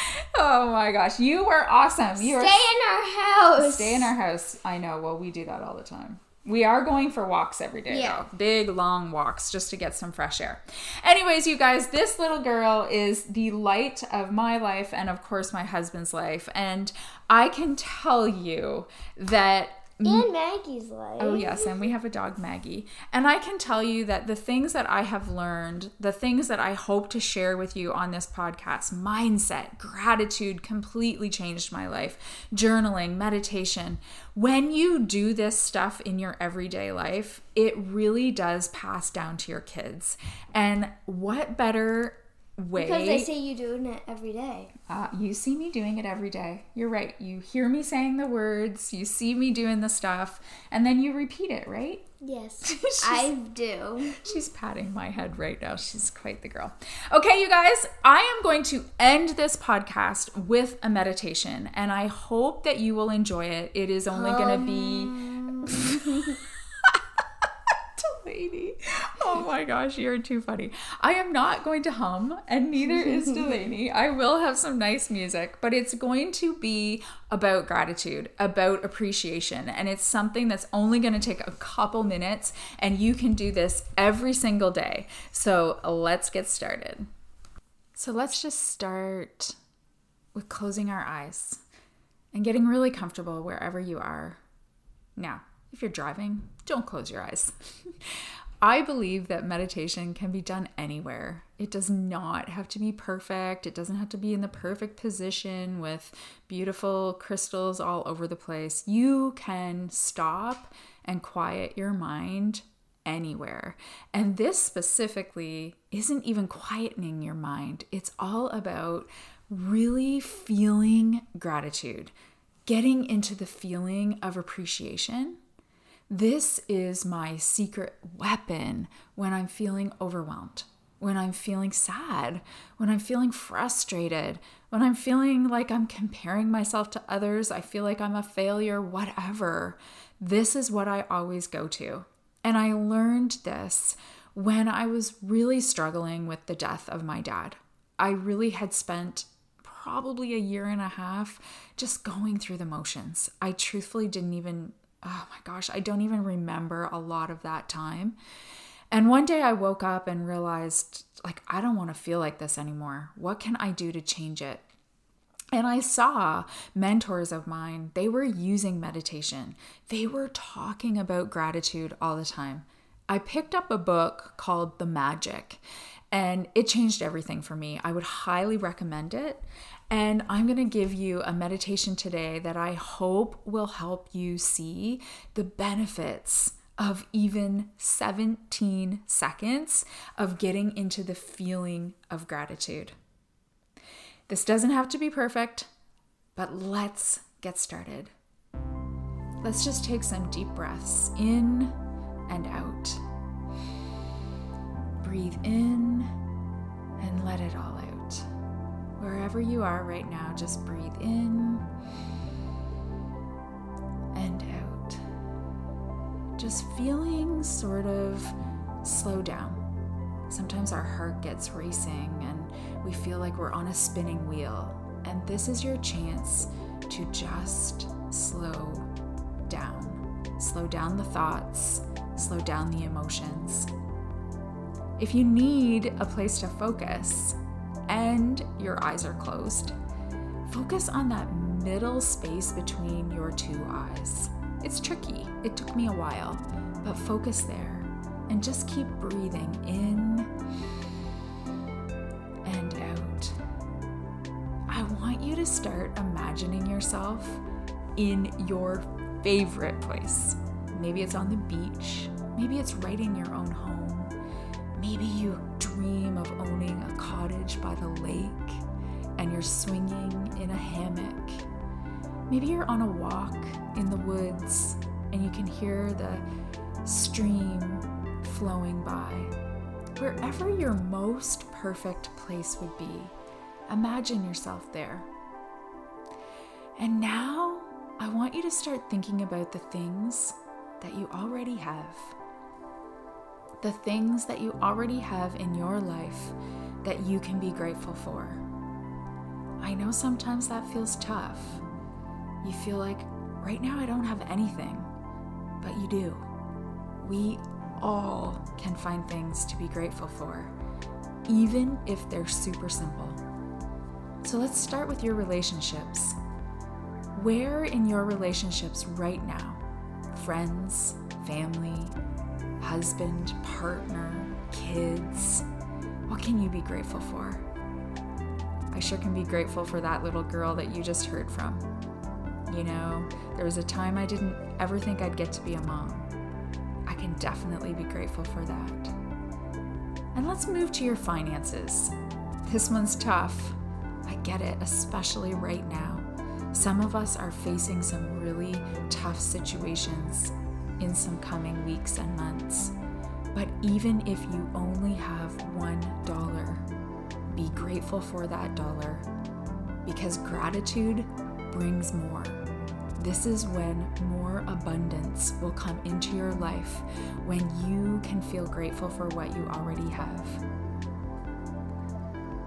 Oh 0.44 0.72
my 0.72 0.92
gosh, 0.92 1.20
you 1.20 1.46
were 1.46 1.70
awesome. 1.70 2.20
You 2.20 2.40
stay 2.40 2.48
are, 2.48 2.72
in 2.72 2.80
our 2.90 3.62
house. 3.62 3.76
Stay 3.76 3.94
in 3.94 4.02
our 4.02 4.16
house. 4.16 4.58
I 4.66 4.80
know. 4.80 5.00
Well, 5.00 5.20
we 5.20 5.30
do 5.30 5.46
that 5.46 5.62
all 5.62 5.76
the 5.78 5.84
time. 5.84 6.20
We 6.44 6.64
are 6.64 6.84
going 6.84 7.12
for 7.12 7.28
walks 7.28 7.62
every 7.62 7.84
day, 7.84 8.00
yeah. 8.00 8.24
though. 8.32 8.38
Big, 8.38 8.70
long 8.70 9.12
walks 9.12 9.52
just 9.52 9.70
to 9.70 9.78
get 9.78 9.94
some 9.94 10.12
fresh 10.12 10.42
air. 10.42 10.60
Anyways, 11.04 11.46
you 11.46 11.56
guys, 11.60 11.90
this 11.90 12.18
little 12.18 12.40
girl 12.40 12.88
is 12.90 13.26
the 13.26 13.52
light 13.52 14.04
of 14.12 14.32
my 14.32 14.58
life 14.58 14.92
and, 14.96 15.12
of 15.12 15.22
course, 15.22 15.54
my 15.54 15.64
husband's 15.64 16.12
life. 16.12 16.50
And 16.56 16.92
I 17.30 17.48
can 17.50 17.76
tell 17.76 18.28
you 18.28 18.88
that 19.18 19.70
Mm. 20.06 20.24
and 20.24 20.34
Maggie's 20.34 20.90
life. 20.90 21.18
Oh, 21.20 21.34
yes. 21.34 21.66
And 21.66 21.80
we 21.80 21.92
have 21.92 22.06
a 22.06 22.10
dog, 22.10 22.38
Maggie. 22.38 22.88
And 23.14 23.28
I 23.28 23.40
can 23.40 23.58
tell 23.58 23.84
you 23.84 24.06
that 24.06 24.28
the 24.28 24.36
things 24.36 24.74
that 24.74 24.90
I 24.90 25.02
have 25.02 25.30
learned, 25.30 25.92
the 26.00 26.12
things 26.12 26.48
that 26.48 26.60
I 26.60 26.74
hope 26.74 27.10
to 27.12 27.20
share 27.20 27.58
with 27.58 27.76
you 27.76 27.94
on 27.94 28.12
this 28.12 28.28
podcast 28.28 28.94
mindset, 28.94 29.78
gratitude 29.78 30.64
completely 30.64 31.30
changed 31.30 31.72
my 31.72 31.88
life, 31.88 32.18
journaling, 32.54 33.16
meditation. 33.18 33.98
When 34.34 34.72
you 34.72 35.00
do 35.00 35.34
this 35.34 35.58
stuff 35.58 36.02
in 36.02 36.20
your 36.20 36.38
everyday 36.40 36.92
life, 36.92 37.42
it 37.56 37.78
really 37.78 38.32
does 38.32 38.70
pass 38.70 39.10
down 39.10 39.38
to 39.38 39.52
your 39.52 39.62
kids. 39.62 40.18
And 40.54 40.90
what 41.06 41.58
better 41.58 42.18
way. 42.58 42.86
Because 42.86 43.06
they 43.06 43.18
say 43.20 43.40
you 43.40 43.56
doing 43.56 43.86
it 43.86 44.02
every 44.08 44.34
day. 44.34 44.70
Uh, 44.90 45.08
you 45.20 45.34
see 45.34 45.56
me 45.56 45.72
doing 45.72 45.98
it 45.98 46.06
every 46.06 46.30
day. 46.30 46.64
You're 46.76 46.90
right. 46.90 47.16
You 47.20 47.40
hear 47.40 47.68
me 47.68 47.84
saying 47.84 48.18
the 48.18 48.28
words, 48.28 48.94
you 48.94 49.06
see 49.06 49.34
me 49.34 49.52
doing 49.52 49.82
the 49.82 49.90
stuff, 49.90 50.40
and 50.72 50.86
then 50.86 51.02
you 51.02 51.14
repeat 51.14 51.52
it, 51.52 51.68
right? 51.68 52.02
Yes, 52.24 52.76
I 53.06 53.34
do. 53.54 54.14
She's 54.24 54.50
patting 54.50 54.94
my 54.94 55.10
head 55.10 55.40
right 55.40 55.60
now. 55.60 55.76
She's 55.76 56.12
quite 56.12 56.44
the 56.44 56.50
girl. 56.50 56.72
Okay, 57.12 57.42
you 57.42 57.50
guys, 57.50 57.88
I 58.04 58.20
am 58.20 58.44
going 58.44 58.62
to 58.64 58.86
end 59.00 59.30
this 59.30 59.56
podcast 59.56 60.38
with 60.46 60.78
a 60.84 60.90
meditation, 60.90 61.72
and 61.74 61.92
I 61.92 62.06
hope 62.06 62.64
that 62.64 62.80
you 62.80 62.94
will 62.94 63.10
enjoy 63.10 63.46
it. 63.46 63.72
It 63.74 63.90
is 63.90 64.08
only 64.08 64.30
um... 64.30 64.38
going 64.38 64.60
to 64.60 66.26
be. 66.28 66.36
Oh 69.24 69.44
my 69.46 69.64
gosh, 69.64 69.98
you're 69.98 70.20
too 70.20 70.42
funny. 70.42 70.72
I 71.00 71.14
am 71.14 71.32
not 71.32 71.64
going 71.64 71.84
to 71.84 71.92
hum, 71.92 72.40
and 72.48 72.72
neither 72.72 72.96
is 72.96 73.26
Delaney. 73.34 73.92
I 73.92 74.10
will 74.10 74.40
have 74.40 74.58
some 74.58 74.78
nice 74.78 75.10
music, 75.10 75.58
but 75.62 75.74
it's 75.74 75.94
going 75.94 76.32
to 76.34 76.56
be 76.56 77.04
about 77.30 77.68
gratitude, 77.68 78.30
about 78.40 78.84
appreciation. 78.84 79.70
And 79.70 79.88
it's 79.88 80.04
something 80.04 80.48
that's 80.48 80.68
only 80.74 81.00
going 81.00 81.14
to 81.14 81.20
take 81.20 81.46
a 81.46 81.52
couple 81.52 82.04
minutes, 82.04 82.54
and 82.80 83.00
you 83.00 83.14
can 83.14 83.34
do 83.34 83.52
this 83.52 83.84
every 83.98 84.34
single 84.34 84.72
day. 84.72 85.08
So 85.32 85.80
let's 85.84 86.30
get 86.30 86.48
started. 86.48 87.06
So 87.94 88.12
let's 88.12 88.42
just 88.42 88.68
start 88.70 89.56
with 90.34 90.50
closing 90.50 90.90
our 90.90 91.06
eyes 91.06 91.60
and 92.34 92.44
getting 92.44 92.68
really 92.68 92.92
comfortable 92.92 93.42
wherever 93.44 93.80
you 93.80 94.00
are. 94.00 94.38
Now, 95.16 95.42
if 95.72 95.82
you're 95.82 95.92
driving, 95.92 96.50
don't 96.72 96.86
close 96.86 97.12
your 97.12 97.22
eyes. 97.22 97.52
I 98.62 98.82
believe 98.82 99.28
that 99.28 99.44
meditation 99.46 100.14
can 100.14 100.32
be 100.32 100.42
done 100.42 100.70
anywhere. 100.78 101.44
It 101.58 101.70
does 101.72 101.90
not 101.90 102.48
have 102.48 102.68
to 102.70 102.80
be 102.80 102.92
perfect. 102.92 103.68
It 103.68 103.76
doesn't 103.76 103.98
have 103.98 104.10
to 104.10 104.18
be 104.18 104.34
in 104.34 104.42
the 104.42 104.48
perfect 104.48 104.96
position 104.98 105.82
with 105.82 106.14
beautiful 106.48 107.18
crystals 107.20 107.80
all 107.80 108.04
over 108.06 108.28
the 108.28 108.36
place. 108.36 108.84
You 108.88 109.34
can 109.36 109.90
stop 109.90 110.74
and 111.04 111.22
quiet 111.22 111.74
your 111.76 111.92
mind 111.92 112.62
anywhere. 113.06 113.76
And 114.14 114.38
this 114.38 114.60
specifically 114.60 115.76
isn't 115.92 116.24
even 116.24 116.48
quietening 116.48 117.26
your 117.26 117.34
mind, 117.34 117.84
it's 117.92 118.12
all 118.18 118.48
about 118.50 119.10
really 119.50 120.22
feeling 120.22 121.24
gratitude, 121.38 122.12
getting 122.66 123.06
into 123.06 123.36
the 123.36 123.48
feeling 123.48 124.20
of 124.22 124.38
appreciation 124.38 125.38
this 126.14 126.60
is 126.68 127.06
my 127.06 127.38
secret 127.38 127.96
weapon 128.18 128.90
when 129.16 129.32
I'm 129.32 129.48
feeling 129.48 129.94
overwhelmed, 130.02 130.64
when 131.00 131.16
I'm 131.16 131.32
feeling 131.32 131.72
sad, 131.72 132.42
when 132.76 132.90
I'm 132.90 133.00
feeling 133.00 133.32
frustrated, 133.32 134.38
when 134.68 134.84
I'm 134.84 134.94
feeling 134.94 135.48
like 135.48 135.72
I'm 135.72 135.88
comparing 135.88 136.52
myself 136.52 136.90
to 136.92 137.04
others, 137.08 137.50
I 137.50 137.62
feel 137.62 137.86
like 137.86 138.02
I'm 138.02 138.14
a 138.14 138.24
failure, 138.24 138.82
whatever. 138.82 139.78
This 140.20 140.54
is 140.54 140.70
what 140.70 140.90
I 140.90 141.06
always 141.10 141.48
go 141.48 141.70
to. 141.70 142.04
And 142.44 142.58
I 142.58 142.74
learned 142.74 143.38
this 143.46 143.96
when 144.34 144.68
I 144.68 144.88
was 144.88 145.14
really 145.22 145.62
struggling 145.62 146.28
with 146.28 146.46
the 146.46 146.56
death 146.56 146.90
of 146.90 147.06
my 147.06 147.22
dad. 147.22 147.56
I 147.98 148.10
really 148.10 148.50
had 148.50 148.74
spent 148.74 149.26
probably 149.64 150.34
a 150.34 150.40
year 150.40 150.66
and 150.66 150.82
a 150.82 150.90
half 150.90 151.40
just 151.78 152.04
going 152.04 152.38
through 152.38 152.58
the 152.58 152.66
motions. 152.66 153.32
I 153.42 153.54
truthfully 153.54 154.10
didn't 154.10 154.34
even 154.34 154.74
oh 155.04 155.28
my 155.30 155.38
gosh, 155.44 155.70
I 155.74 155.80
don't 155.80 156.02
even 156.02 156.24
remember 156.24 156.90
a 156.92 157.00
lot 157.00 157.30
of 157.30 157.42
that 157.44 157.70
time. 157.70 158.16
And 158.92 159.10
one 159.10 159.26
day 159.26 159.42
I 159.42 159.54
woke 159.54 159.84
up 159.84 160.08
and 160.08 160.28
realized, 160.28 161.06
like, 161.24 161.42
I 161.48 161.62
don't 161.62 161.78
want 161.78 161.90
to 161.90 162.00
feel 162.00 162.20
like 162.20 162.40
this 162.40 162.58
anymore. 162.58 163.12
What 163.16 163.40
can 163.40 163.56
I 163.56 163.72
do 163.72 163.92
to 163.92 164.02
change 164.02 164.42
it? 164.42 164.60
And 165.54 165.68
I 165.68 165.80
saw 165.82 166.46
mentors 166.74 167.32
of 167.32 167.48
mine, 167.48 167.92
they 167.94 168.08
were 168.08 168.24
using 168.24 168.80
meditation. 168.80 169.56
They 169.90 170.08
were 170.08 170.30
talking 170.30 170.98
about 170.98 171.30
gratitude 171.30 171.96
all 172.02 172.16
the 172.16 172.26
time. 172.26 172.66
I 173.10 173.18
picked 173.20 173.54
up 173.54 173.70
a 173.70 173.78
book 173.78 174.36
called 174.38 174.80
The 174.80 174.86
Magic, 174.86 175.60
and 176.12 176.48
it 176.54 176.68
changed 176.68 177.02
everything 177.02 177.42
for 177.42 177.56
me. 177.56 177.80
I 177.84 177.92
would 177.92 178.04
highly 178.04 178.58
recommend 178.58 179.14
it. 179.14 179.42
And 179.90 180.24
I'm 180.30 180.46
going 180.46 180.58
to 180.58 180.64
give 180.66 180.94
you 180.94 181.22
a 181.24 181.34
meditation 181.34 181.96
today 181.96 182.40
that 182.40 182.56
I 182.56 182.74
hope 182.74 183.42
will 183.46 183.68
help 183.68 184.10
you 184.14 184.38
see 184.38 185.02
the 185.34 185.44
benefits 185.44 186.54
of 186.78 187.06
even 187.14 187.70
17 187.78 189.02
seconds 189.06 189.86
of 190.18 190.38
getting 190.38 190.76
into 190.78 191.04
the 191.04 191.16
feeling 191.16 191.94
of 192.10 192.28
gratitude. 192.28 192.94
This 194.30 194.46
doesn't 194.46 194.72
have 194.72 194.88
to 194.90 194.98
be 194.98 195.10
perfect, 195.10 195.66
but 196.36 196.56
let's 196.56 197.20
get 197.42 197.58
started. 197.58 198.10
Let's 199.44 199.66
just 199.66 199.84
take 199.84 200.04
some 200.04 200.30
deep 200.32 200.48
breaths 200.50 201.12
in 201.20 201.72
and 202.30 202.48
out. 202.48 202.98
Breathe 205.04 205.36
in 205.44 205.91
let 207.26 207.40
it 207.40 207.56
all 207.56 207.78
out. 207.78 208.14
Wherever 209.00 209.42
you 209.42 209.64
are 209.64 209.84
right 209.84 210.10
now, 210.10 210.34
just 210.36 210.64
breathe 210.66 210.96
in 211.00 211.60
and 214.16 214.44
out. 214.44 214.96
Just 216.40 216.66
feeling 216.78 217.44
sort 217.44 217.86
of 217.86 218.24
slow 218.84 219.22
down. 219.22 219.58
Sometimes 220.30 220.72
our 220.72 220.84
heart 220.84 221.22
gets 221.22 221.52
racing 221.52 222.10
and 222.22 222.86
we 222.86 222.94
feel 222.94 223.20
like 223.20 223.38
we're 223.38 223.52
on 223.52 223.68
a 223.68 223.74
spinning 223.74 224.28
wheel. 224.28 224.74
And 225.06 225.26
this 225.28 225.48
is 225.48 225.64
your 225.64 225.78
chance 225.78 226.48
to 226.90 227.06
just 227.12 227.88
slow 228.12 228.72
down. 229.50 229.88
Slow 230.40 230.68
down 230.68 230.98
the 230.98 231.04
thoughts, 231.04 231.82
slow 232.16 232.40
down 232.40 232.72
the 232.72 232.86
emotions. 232.86 233.66
If 235.02 235.16
you 235.16 235.24
need 235.24 235.94
a 236.00 236.06
place 236.06 236.38
to 236.42 236.48
focus, 236.48 237.34
and 237.90 238.46
your 238.60 238.82
eyes 238.84 239.04
are 239.04 239.16
closed, 239.16 239.74
focus 240.52 240.90
on 240.90 241.10
that 241.10 241.28
middle 241.64 242.00
space 242.00 242.52
between 242.52 243.10
your 243.10 243.32
two 243.32 243.60
eyes. 243.68 244.30
It's 244.64 244.80
tricky, 244.80 245.28
it 245.44 245.58
took 245.58 245.76
me 245.76 245.88
a 245.88 245.92
while, 245.92 246.38
but 246.86 246.94
focus 246.94 247.42
there 247.42 247.84
and 248.30 248.44
just 248.44 248.68
keep 248.68 248.86
breathing 249.00 249.52
in 249.68 250.24
and 252.46 252.74
out. 252.76 253.34
I 254.70 254.84
want 254.84 255.20
you 255.20 255.36
to 255.36 255.48
start 255.48 255.98
imagining 255.98 256.70
yourself 256.70 257.28
in 257.98 258.32
your 258.48 258.84
favorite 259.24 259.82
place. 259.82 260.36
Maybe 260.80 261.02
it's 261.02 261.16
on 261.16 261.28
the 261.28 261.38
beach, 261.38 262.08
maybe 262.38 262.60
it's 262.60 262.76
right 262.76 263.00
in 263.00 263.16
your 263.16 263.34
own 263.34 263.50
home. 263.50 264.01
Maybe 264.92 265.06
you 265.06 265.40
dream 265.58 266.18
of 266.18 266.30
owning 266.34 266.84
a 266.84 266.94
cottage 266.98 267.62
by 267.62 267.76
the 267.76 267.88
lake 268.02 268.52
and 269.20 269.32
you're 269.32 269.42
swinging 269.42 270.38
in 270.42 270.50
a 270.50 270.54
hammock. 270.54 271.30
Maybe 272.30 272.48
you're 272.48 272.70
on 272.70 272.82
a 272.82 272.92
walk 272.92 273.38
in 273.78 273.90
the 273.90 273.96
woods 273.96 274.76
and 275.14 275.24
you 275.24 275.30
can 275.30 275.48
hear 275.48 275.94
the 275.94 276.20
stream 276.86 277.80
flowing 278.36 278.84
by. 278.84 279.14
Wherever 279.98 280.50
your 280.50 280.74
most 280.74 281.50
perfect 281.54 282.14
place 282.18 282.58
would 282.60 282.78
be, 282.78 283.02
imagine 283.72 284.26
yourself 284.26 284.74
there. 284.74 285.02
And 286.80 287.00
now 287.00 287.62
I 287.98 288.10
want 288.10 288.34
you 288.34 288.42
to 288.42 288.52
start 288.52 288.90
thinking 288.90 289.22
about 289.22 289.54
the 289.54 289.60
things 289.60 290.34
that 290.82 290.94
you 290.96 291.10
already 291.14 291.56
have. 291.56 291.96
The 293.62 293.72
things 293.72 294.26
that 294.26 294.42
you 294.42 294.58
already 294.62 295.00
have 295.00 295.36
in 295.36 295.54
your 295.54 295.80
life 295.80 296.20
that 296.84 297.02
you 297.02 297.20
can 297.20 297.40
be 297.40 297.52
grateful 297.52 297.94
for. 297.94 298.28
I 299.62 299.76
know 299.76 299.92
sometimes 299.92 300.48
that 300.48 300.68
feels 300.74 300.96
tough. 300.96 301.40
You 302.44 302.54
feel 302.54 302.78
like, 302.78 303.00
right 303.46 303.62
now 303.62 303.80
I 303.80 303.86
don't 303.86 304.04
have 304.04 304.22
anything, 304.32 304.84
but 305.62 305.78
you 305.78 305.88
do. 305.88 306.18
We 307.08 307.38
all 307.84 308.44
can 308.58 308.76
find 308.76 309.08
things 309.08 309.46
to 309.46 309.56
be 309.58 309.68
grateful 309.68 310.08
for, 310.08 310.44
even 311.30 311.78
if 311.86 312.10
they're 312.10 312.28
super 312.28 312.68
simple. 312.68 313.14
So 314.24 314.40
let's 314.40 314.60
start 314.60 314.88
with 314.88 315.04
your 315.04 315.14
relationships. 315.14 316.14
Where 317.22 317.66
in 317.66 317.88
your 317.88 318.06
relationships 318.06 318.86
right 318.86 319.24
now, 319.28 319.56
friends, 320.26 320.96
family, 321.28 321.86
husband, 322.62 323.34
partner, 323.44 324.26
kids, 324.52 325.44
what 326.08 326.22
can 326.22 326.42
you 326.42 326.50
be 326.50 326.62
grateful 326.62 327.00
for? 327.00 327.38
I 328.74 328.80
sure 328.80 328.98
can 328.98 329.14
be 329.14 329.24
grateful 329.24 329.66
for 329.66 329.82
that 329.82 330.04
little 330.04 330.24
girl 330.24 330.56
that 330.56 330.76
you 330.76 330.84
just 330.84 331.06
heard 331.06 331.30
from. 331.30 331.60
You 332.56 332.64
know, 332.64 333.08
there 333.36 333.46
was 333.46 333.58
a 333.58 333.64
time 333.64 333.98
I 333.98 334.06
didn't 334.06 334.36
ever 334.60 334.80
think 334.80 335.02
I'd 335.02 335.18
get 335.18 335.32
to 335.34 335.42
be 335.42 335.56
a 335.56 335.62
mom. 335.62 335.98
I 336.88 336.94
can 336.94 337.14
definitely 337.14 337.74
be 337.74 337.84
grateful 337.84 338.24
for 338.24 338.44
that. 338.46 338.88
And 340.16 340.28
let's 340.28 340.48
move 340.48 340.72
to 340.74 340.84
your 340.84 340.96
finances. 340.96 341.92
This 342.48 342.70
one's 342.70 342.96
tough. 342.96 343.54
I 344.08 344.16
get 344.16 344.42
it, 344.42 344.58
especially 344.62 345.34
right 345.34 345.68
now. 345.70 345.98
Some 346.54 346.82
of 346.82 346.96
us 346.96 347.16
are 347.16 347.32
facing 347.32 347.82
some 347.82 348.20
really 348.20 348.56
tough 348.90 349.20
situations 349.20 350.34
in 350.82 350.94
some 350.94 351.20
coming 351.20 351.64
weeks 351.66 351.98
and 351.98 352.16
months. 352.16 352.72
But 353.34 353.48
even 353.62 354.06
if 354.08 354.22
you 354.24 354.50
only 354.54 354.94
have 354.94 355.32
one 355.56 355.80
dollar, 356.06 356.58
be 357.36 357.50
grateful 357.50 358.02
for 358.02 358.28
that 358.28 358.56
dollar 358.56 359.00
because 359.86 360.18
gratitude 360.18 361.06
brings 361.52 361.94
more. 361.94 362.24
This 363.00 363.26
is 363.26 363.48
when 363.48 363.88
more 364.10 364.44
abundance 364.48 365.34
will 365.42 365.52
come 365.52 365.80
into 365.86 366.16
your 366.16 366.34
life 366.34 366.82
when 367.26 367.40
you 367.68 368.00
can 368.04 368.22
feel 368.22 368.46
grateful 368.46 368.90
for 368.90 369.08
what 369.10 369.36
you 369.36 369.48
already 369.48 369.90
have. 369.90 370.26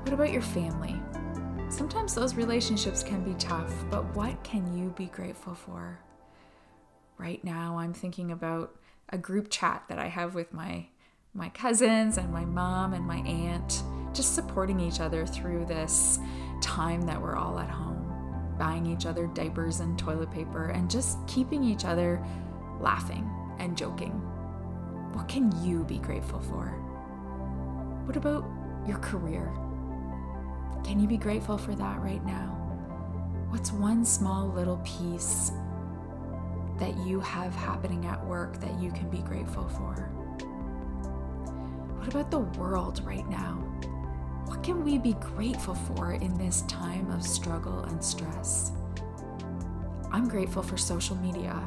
What 0.02 0.12
about 0.12 0.30
your 0.30 0.42
family? 0.42 1.00
Sometimes 1.70 2.14
those 2.14 2.36
relationships 2.36 3.02
can 3.02 3.24
be 3.24 3.34
tough, 3.34 3.72
but 3.90 4.04
what 4.14 4.40
can 4.44 4.76
you 4.78 4.90
be 4.90 5.06
grateful 5.06 5.54
for? 5.54 5.98
Right 7.18 7.42
now, 7.44 7.78
I'm 7.78 7.94
thinking 7.94 8.30
about 8.32 8.74
a 9.10 9.18
group 9.18 9.48
chat 9.50 9.84
that 9.88 9.98
I 9.98 10.08
have 10.08 10.34
with 10.34 10.52
my 10.52 10.86
my 11.36 11.48
cousins 11.48 12.16
and 12.16 12.32
my 12.32 12.44
mom 12.44 12.92
and 12.94 13.04
my 13.04 13.16
aunt, 13.18 13.82
just 14.12 14.34
supporting 14.34 14.78
each 14.78 15.00
other 15.00 15.26
through 15.26 15.64
this 15.64 16.20
time 16.60 17.02
that 17.02 17.20
we're 17.20 17.34
all 17.34 17.58
at 17.58 17.68
home, 17.68 18.54
buying 18.56 18.86
each 18.86 19.04
other 19.04 19.26
diapers 19.28 19.80
and 19.80 19.98
toilet 19.98 20.30
paper, 20.30 20.66
and 20.70 20.88
just 20.88 21.18
keeping 21.26 21.64
each 21.64 21.84
other 21.84 22.24
laughing 22.80 23.28
and 23.58 23.76
joking. 23.76 24.12
What 25.12 25.28
can 25.28 25.50
you 25.64 25.84
be 25.84 25.98
grateful 25.98 26.40
for? 26.40 26.66
What 28.06 28.16
about 28.16 28.44
your 28.86 28.98
career? 28.98 29.52
Can 30.84 31.00
you 31.00 31.08
be 31.08 31.16
grateful 31.16 31.58
for 31.58 31.74
that 31.74 32.00
right 32.00 32.24
now? 32.24 32.60
What's 33.48 33.72
one 33.72 34.04
small 34.04 34.48
little 34.48 34.80
piece 34.84 35.50
that 36.78 36.96
you 36.98 37.20
have 37.20 37.54
happening 37.54 38.06
at 38.06 38.24
work 38.26 38.60
that 38.60 38.80
you 38.80 38.90
can 38.90 39.08
be 39.10 39.18
grateful 39.18 39.68
for? 39.68 40.10
What 41.98 42.08
about 42.08 42.30
the 42.30 42.40
world 42.60 43.00
right 43.04 43.28
now? 43.28 43.54
What 44.46 44.62
can 44.62 44.84
we 44.84 44.98
be 44.98 45.14
grateful 45.14 45.74
for 45.74 46.12
in 46.12 46.36
this 46.36 46.62
time 46.62 47.10
of 47.10 47.22
struggle 47.22 47.80
and 47.84 48.02
stress? 48.02 48.72
I'm 50.12 50.28
grateful 50.28 50.62
for 50.62 50.76
social 50.76 51.16
media. 51.16 51.60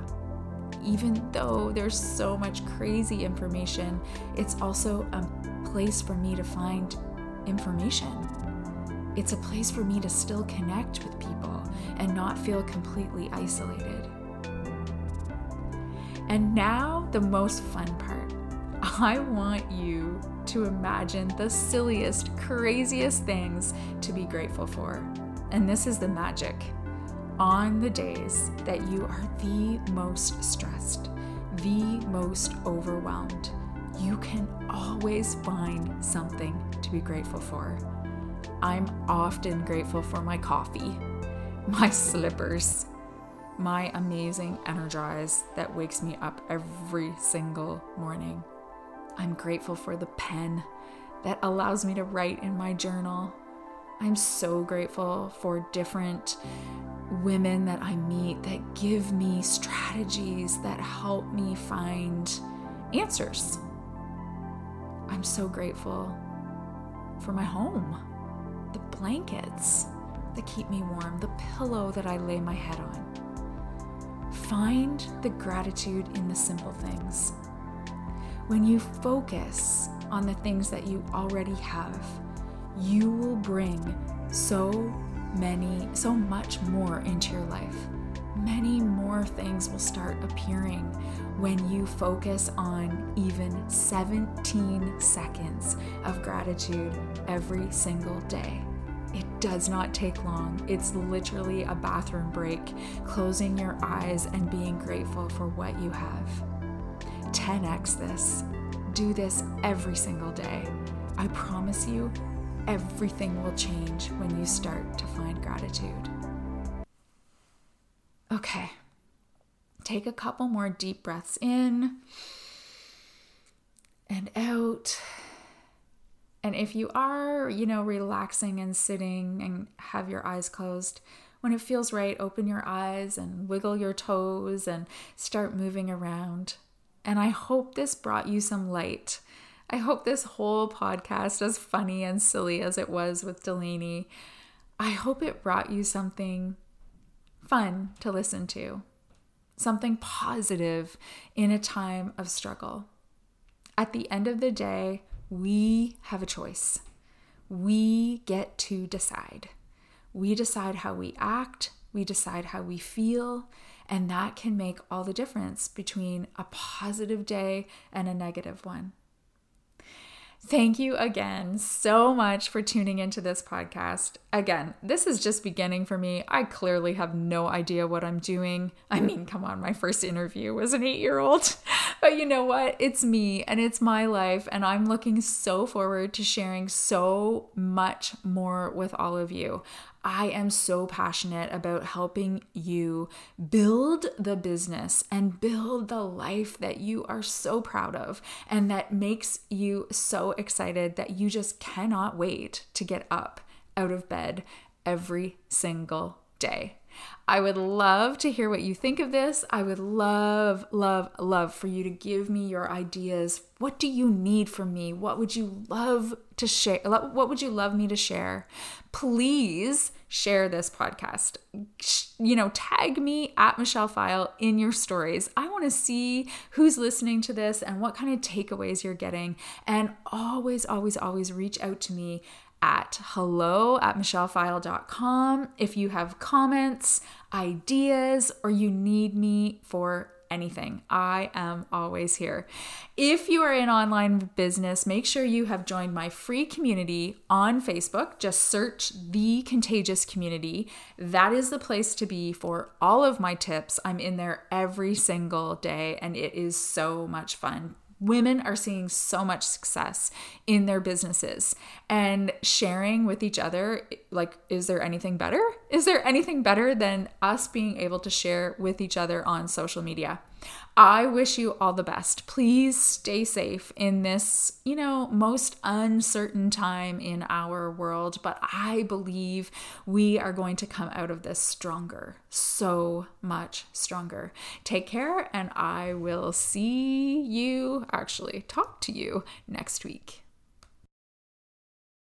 Even 0.85 1.31
though 1.31 1.71
there's 1.71 1.99
so 1.99 2.37
much 2.37 2.65
crazy 2.65 3.25
information, 3.25 3.99
it's 4.35 4.55
also 4.61 5.07
a 5.11 5.67
place 5.69 6.01
for 6.01 6.13
me 6.13 6.35
to 6.35 6.43
find 6.43 6.95
information. 7.45 8.27
It's 9.15 9.33
a 9.33 9.37
place 9.37 9.71
for 9.71 9.83
me 9.83 9.99
to 9.99 10.09
still 10.09 10.43
connect 10.43 11.03
with 11.03 11.19
people 11.19 11.63
and 11.97 12.15
not 12.15 12.37
feel 12.37 12.61
completely 12.63 13.29
isolated. 13.33 13.96
And 16.29 16.53
now, 16.53 17.07
the 17.11 17.21
most 17.21 17.63
fun 17.63 17.87
part. 17.97 18.33
I 18.81 19.19
want 19.19 19.69
you 19.71 20.21
to 20.47 20.65
imagine 20.65 21.27
the 21.37 21.49
silliest, 21.49 22.35
craziest 22.37 23.23
things 23.25 23.73
to 24.01 24.13
be 24.13 24.23
grateful 24.23 24.67
for. 24.67 25.03
And 25.51 25.67
this 25.67 25.87
is 25.87 25.97
the 25.97 26.07
magic. 26.07 26.55
On 27.39 27.79
the 27.79 27.89
days 27.89 28.51
that 28.65 28.87
you 28.89 29.05
are 29.05 29.29
the 29.39 29.79
most 29.91 30.43
stressed, 30.43 31.09
the 31.57 31.99
most 32.07 32.53
overwhelmed, 32.65 33.51
you 33.99 34.17
can 34.17 34.47
always 34.69 35.35
find 35.35 36.03
something 36.03 36.59
to 36.81 36.91
be 36.91 36.99
grateful 36.99 37.39
for. 37.39 37.77
I'm 38.61 38.87
often 39.07 39.63
grateful 39.65 40.01
for 40.01 40.21
my 40.21 40.37
coffee, 40.37 40.97
my 41.67 41.89
slippers, 41.89 42.87
my 43.57 43.91
amazing 43.93 44.59
Energize 44.65 45.43
that 45.55 45.73
wakes 45.73 46.01
me 46.01 46.17
up 46.21 46.41
every 46.49 47.13
single 47.19 47.83
morning. 47.97 48.43
I'm 49.17 49.33
grateful 49.33 49.75
for 49.75 49.97
the 49.97 50.05
pen 50.05 50.63
that 51.23 51.39
allows 51.41 51.83
me 51.83 51.93
to 51.95 52.03
write 52.03 52.43
in 52.43 52.55
my 52.55 52.73
journal. 52.73 53.33
I'm 53.99 54.15
so 54.15 54.61
grateful 54.61 55.29
for 55.39 55.67
different 55.71 56.37
women 57.23 57.65
that 57.65 57.81
I 57.81 57.95
meet 57.95 58.43
that 58.43 58.75
give 58.75 59.11
me 59.11 59.41
strategies 59.41 60.61
that 60.61 60.79
help 60.79 61.25
me 61.33 61.55
find 61.55 62.31
answers. 62.93 63.57
I'm 65.09 65.23
so 65.23 65.47
grateful 65.47 66.15
for 67.19 67.31
my 67.31 67.43
home, 67.43 67.97
the 68.73 68.79
blankets 68.97 69.85
that 70.35 70.45
keep 70.45 70.69
me 70.69 70.83
warm, 70.83 71.19
the 71.19 71.31
pillow 71.57 71.91
that 71.91 72.05
I 72.05 72.17
lay 72.17 72.39
my 72.39 72.53
head 72.53 72.79
on. 72.79 73.26
Find 74.31 75.05
the 75.21 75.29
gratitude 75.29 76.05
in 76.15 76.27
the 76.27 76.35
simple 76.35 76.73
things. 76.73 77.33
When 78.47 78.63
you 78.63 78.79
focus 78.79 79.89
on 80.09 80.25
the 80.25 80.33
things 80.35 80.69
that 80.69 80.87
you 80.87 81.03
already 81.13 81.55
have, 81.55 82.05
you 82.79 83.11
will 83.11 83.35
bring 83.35 83.95
so 84.31 84.71
many, 85.37 85.89
so 85.93 86.13
much 86.13 86.61
more 86.61 86.99
into 87.01 87.33
your 87.33 87.45
life. 87.45 87.75
Many 88.37 88.79
more 88.79 89.25
things 89.25 89.69
will 89.69 89.79
start 89.79 90.23
appearing 90.23 90.83
when 91.39 91.71
you 91.71 91.85
focus 91.85 92.49
on 92.57 93.13
even 93.15 93.69
17 93.69 94.99
seconds 94.99 95.75
of 96.03 96.21
gratitude 96.21 96.93
every 97.27 97.69
single 97.71 98.19
day. 98.21 98.63
Does 99.39 99.69
not 99.69 99.93
take 99.93 100.23
long. 100.23 100.59
It's 100.67 100.95
literally 100.95 101.63
a 101.63 101.75
bathroom 101.75 102.31
break, 102.31 102.73
closing 103.05 103.57
your 103.57 103.77
eyes 103.83 104.25
and 104.25 104.49
being 104.49 104.79
grateful 104.79 105.29
for 105.29 105.47
what 105.47 105.79
you 105.79 105.91
have. 105.91 106.43
10x 107.31 107.99
this. 107.99 108.43
Do 108.93 109.13
this 109.13 109.43
every 109.63 109.95
single 109.95 110.31
day. 110.31 110.67
I 111.17 111.27
promise 111.27 111.87
you, 111.87 112.11
everything 112.67 113.43
will 113.43 113.53
change 113.53 114.07
when 114.13 114.37
you 114.39 114.45
start 114.45 114.97
to 114.97 115.05
find 115.05 115.41
gratitude. 115.41 116.09
Okay, 118.31 118.71
take 119.83 120.07
a 120.07 120.11
couple 120.11 120.47
more 120.47 120.69
deep 120.69 121.03
breaths 121.03 121.37
in 121.41 121.97
and 124.09 124.29
out. 124.35 124.99
And 126.43 126.55
if 126.55 126.75
you 126.75 126.89
are, 126.93 127.49
you 127.49 127.65
know, 127.65 127.81
relaxing 127.81 128.59
and 128.59 128.75
sitting 128.75 129.41
and 129.41 129.67
have 129.77 130.09
your 130.09 130.25
eyes 130.25 130.49
closed, 130.49 131.01
when 131.41 131.53
it 131.53 131.61
feels 131.61 131.93
right, 131.93 132.17
open 132.19 132.47
your 132.47 132.63
eyes 132.65 133.17
and 133.17 133.47
wiggle 133.47 133.77
your 133.77 133.93
toes 133.93 134.67
and 134.67 134.87
start 135.15 135.55
moving 135.55 135.89
around. 135.89 136.55
And 137.05 137.19
I 137.19 137.29
hope 137.29 137.75
this 137.75 137.95
brought 137.95 138.27
you 138.27 138.41
some 138.41 138.69
light. 138.69 139.19
I 139.69 139.77
hope 139.77 140.05
this 140.05 140.23
whole 140.23 140.69
podcast, 140.69 141.41
as 141.41 141.57
funny 141.57 142.03
and 142.03 142.21
silly 142.21 142.61
as 142.61 142.77
it 142.77 142.89
was 142.89 143.23
with 143.23 143.43
Delaney, 143.43 144.07
I 144.79 144.91
hope 144.91 145.23
it 145.23 145.43
brought 145.43 145.69
you 145.69 145.83
something 145.83 146.55
fun 147.43 147.91
to 147.99 148.11
listen 148.11 148.47
to, 148.47 148.81
something 149.55 149.97
positive 149.97 150.97
in 151.35 151.51
a 151.51 151.59
time 151.59 152.13
of 152.17 152.29
struggle. 152.29 152.85
At 153.77 153.93
the 153.93 154.09
end 154.11 154.27
of 154.27 154.39
the 154.39 154.51
day, 154.51 155.03
we 155.29 155.97
have 156.03 156.23
a 156.23 156.27
choice. 156.27 156.79
We 157.49 158.19
get 158.19 158.57
to 158.59 158.87
decide. 158.87 159.49
We 160.13 160.35
decide 160.35 160.75
how 160.75 160.93
we 160.93 161.13
act, 161.17 161.71
we 161.93 162.03
decide 162.03 162.45
how 162.45 162.61
we 162.61 162.77
feel, 162.77 163.47
and 163.89 164.09
that 164.09 164.35
can 164.35 164.57
make 164.57 164.79
all 164.91 165.03
the 165.03 165.13
difference 165.13 165.67
between 165.67 166.27
a 166.35 166.45
positive 166.51 167.25
day 167.25 167.67
and 167.91 168.07
a 168.07 168.13
negative 168.13 168.65
one. 168.65 168.93
Thank 170.45 170.79
you 170.79 170.95
again 170.95 171.57
so 171.57 172.13
much 172.13 172.47
for 172.47 172.61
tuning 172.61 172.99
into 172.99 173.19
this 173.19 173.41
podcast. 173.41 174.13
Again, 174.31 174.75
this 174.81 175.05
is 175.05 175.21
just 175.21 175.43
beginning 175.43 175.85
for 175.85 175.97
me. 175.97 176.23
I 176.27 176.43
clearly 176.43 176.93
have 176.93 177.13
no 177.13 177.47
idea 177.47 177.85
what 177.85 178.03
I'm 178.03 178.19
doing. 178.19 178.71
I 178.89 179.01
mean, 179.01 179.25
come 179.25 179.43
on, 179.43 179.59
my 179.59 179.73
first 179.73 180.05
interview 180.05 180.53
was 180.53 180.73
an 180.73 180.83
eight 180.83 180.99
year 180.99 181.19
old. 181.19 181.55
But 181.99 182.15
you 182.17 182.27
know 182.27 182.43
what? 182.43 182.75
It's 182.77 183.03
me 183.03 183.43
and 183.45 183.59
it's 183.59 183.81
my 183.81 184.05
life, 184.05 184.47
and 184.51 184.63
I'm 184.63 184.85
looking 184.85 185.19
so 185.19 185.65
forward 185.65 186.13
to 186.13 186.23
sharing 186.23 186.69
so 186.69 187.49
much 187.55 188.13
more 188.23 188.69
with 188.69 188.93
all 188.99 189.17
of 189.17 189.31
you. 189.31 189.63
I 190.07 190.27
am 190.27 190.49
so 190.49 190.87
passionate 190.87 191.51
about 191.51 191.83
helping 191.83 192.45
you 192.53 193.09
build 193.49 194.05
the 194.17 194.37
business 194.37 195.03
and 195.11 195.37
build 195.37 195.89
the 195.89 196.01
life 196.01 196.57
that 196.59 196.79
you 196.79 197.03
are 197.09 197.21
so 197.21 197.59
proud 197.59 197.93
of 197.93 198.21
and 198.49 198.71
that 198.71 198.93
makes 198.93 199.41
you 199.49 199.85
so 199.91 200.31
excited 200.31 200.95
that 200.95 201.19
you 201.19 201.29
just 201.29 201.59
cannot 201.59 202.15
wait 202.15 202.67
to 202.75 202.85
get 202.85 203.05
up 203.11 203.41
out 203.75 203.91
of 203.91 204.07
bed 204.07 204.43
every 204.85 205.39
single 205.49 206.19
day. 206.39 206.77
I 207.27 207.41
would 207.41 207.57
love 207.57 208.17
to 208.19 208.31
hear 208.31 208.49
what 208.49 208.61
you 208.61 208.73
think 208.73 209.01
of 209.01 209.11
this. 209.11 209.43
I 209.49 209.61
would 209.61 209.77
love, 209.77 210.65
love, 210.71 211.11
love 211.19 211.53
for 211.53 211.67
you 211.67 211.83
to 211.83 211.89
give 211.89 212.29
me 212.29 212.47
your 212.47 212.71
ideas. 212.71 213.41
What 213.57 213.77
do 213.77 213.87
you 213.87 214.09
need 214.09 214.49
from 214.49 214.73
me? 214.73 214.93
What 214.93 215.19
would 215.19 215.35
you 215.35 215.63
love 215.67 216.15
to 216.37 216.47
share? 216.47 216.79
What 216.85 217.27
would 217.27 217.41
you 217.41 217.49
love 217.49 217.75
me 217.75 217.89
to 217.89 217.97
share? 217.97 218.47
Please 218.93 219.91
share 220.07 220.47
this 220.47 220.69
podcast. 220.69 221.37
You 222.17 222.35
know, 222.35 222.49
tag 222.53 222.97
me 222.97 223.33
at 223.37 223.59
Michelle 223.59 223.89
Pfile 223.89 224.31
in 224.39 224.57
your 224.57 224.71
stories. 224.71 225.29
I 225.35 225.49
want 225.49 225.63
to 225.63 225.71
see 225.71 226.29
who's 226.51 226.77
listening 226.77 227.21
to 227.23 227.33
this 227.33 227.61
and 227.61 227.81
what 227.81 227.95
kind 227.95 228.13
of 228.13 228.21
takeaways 228.21 228.83
you're 228.83 228.93
getting. 228.93 229.35
And 229.65 229.91
always, 230.07 230.65
always, 230.65 230.97
always 230.97 231.33
reach 231.33 231.61
out 231.61 231.79
to 231.81 231.93
me 231.93 232.21
at 232.61 232.99
hello 233.03 233.77
at 233.79 233.97
michellepfile.com 233.97 235.49
if 235.57 235.77
you 235.77 235.89
have 235.89 236.17
comments, 236.19 237.01
ideas, 237.33 238.31
or 238.43 238.49
you 238.49 238.71
need 238.71 239.15
me 239.15 239.61
for 239.63 240.11
anything. 240.29 240.81
I 240.89 241.31
am 241.33 241.65
always 241.71 242.15
here. 242.15 242.47
If 242.95 243.29
you 243.29 243.41
are 243.41 243.53
in 243.53 243.69
online 243.69 244.29
business, 244.35 244.85
make 244.85 245.05
sure 245.05 245.23
you 245.23 245.45
have 245.45 245.65
joined 245.65 245.93
my 245.93 246.09
free 246.09 246.45
community 246.45 247.17
on 247.29 247.61
Facebook. 247.61 248.19
Just 248.19 248.41
search 248.41 248.91
the 249.11 249.41
Contagious 249.43 250.05
Community. 250.05 250.69
That 250.97 251.33
is 251.33 251.49
the 251.49 251.59
place 251.59 251.95
to 251.95 252.05
be 252.05 252.33
for 252.33 252.71
all 252.81 253.03
of 253.03 253.19
my 253.19 253.35
tips. 253.35 253.79
I'm 253.85 253.99
in 253.99 254.17
there 254.17 254.43
every 254.51 254.95
single 254.95 255.55
day, 255.55 255.97
and 256.01 256.15
it 256.15 256.33
is 256.33 256.55
so 256.55 257.07
much 257.07 257.35
fun 257.35 257.75
women 257.99 258.41
are 258.41 258.55
seeing 258.55 258.89
so 258.89 259.25
much 259.25 259.43
success 259.43 260.11
in 260.45 260.65
their 260.65 260.79
businesses 260.79 261.55
and 261.89 262.31
sharing 262.41 263.05
with 263.05 263.23
each 263.23 263.39
other 263.39 263.87
like 264.11 264.37
is 264.49 264.67
there 264.67 264.81
anything 264.81 265.17
better? 265.17 265.41
Is 265.69 265.85
there 265.85 266.05
anything 266.07 266.43
better 266.43 266.75
than 266.75 267.09
us 267.21 267.47
being 267.47 267.77
able 267.77 267.99
to 267.99 268.09
share 268.09 268.55
with 268.59 268.81
each 268.81 268.97
other 268.97 269.25
on 269.25 269.47
social 269.47 269.81
media 269.81 270.19
I 270.75 271.07
wish 271.07 271.39
you 271.39 271.55
all 271.59 271.73
the 271.73 271.81
best. 271.81 272.27
Please 272.27 272.79
stay 272.79 273.23
safe 273.23 273.73
in 273.75 274.03
this, 274.03 274.59
you 274.63 274.75
know, 274.75 275.07
most 275.07 275.55
uncertain 275.63 276.51
time 276.51 276.99
in 276.99 277.25
our 277.29 277.71
world, 277.71 278.19
but 278.21 278.37
I 278.53 278.83
believe 278.83 279.49
we 279.87 280.19
are 280.19 280.33
going 280.33 280.55
to 280.57 280.67
come 280.67 280.91
out 280.93 281.09
of 281.09 281.23
this 281.23 281.39
stronger, 281.39 282.17
so 282.29 283.07
much 283.23 283.65
stronger. 283.73 284.31
Take 284.63 284.85
care, 284.85 285.35
and 285.35 285.49
I 285.55 285.95
will 285.95 286.31
see 286.31 287.21
you, 287.21 287.87
actually, 287.91 288.45
talk 288.47 288.79
to 288.81 288.91
you 288.91 289.23
next 289.47 289.83
week. 289.83 290.21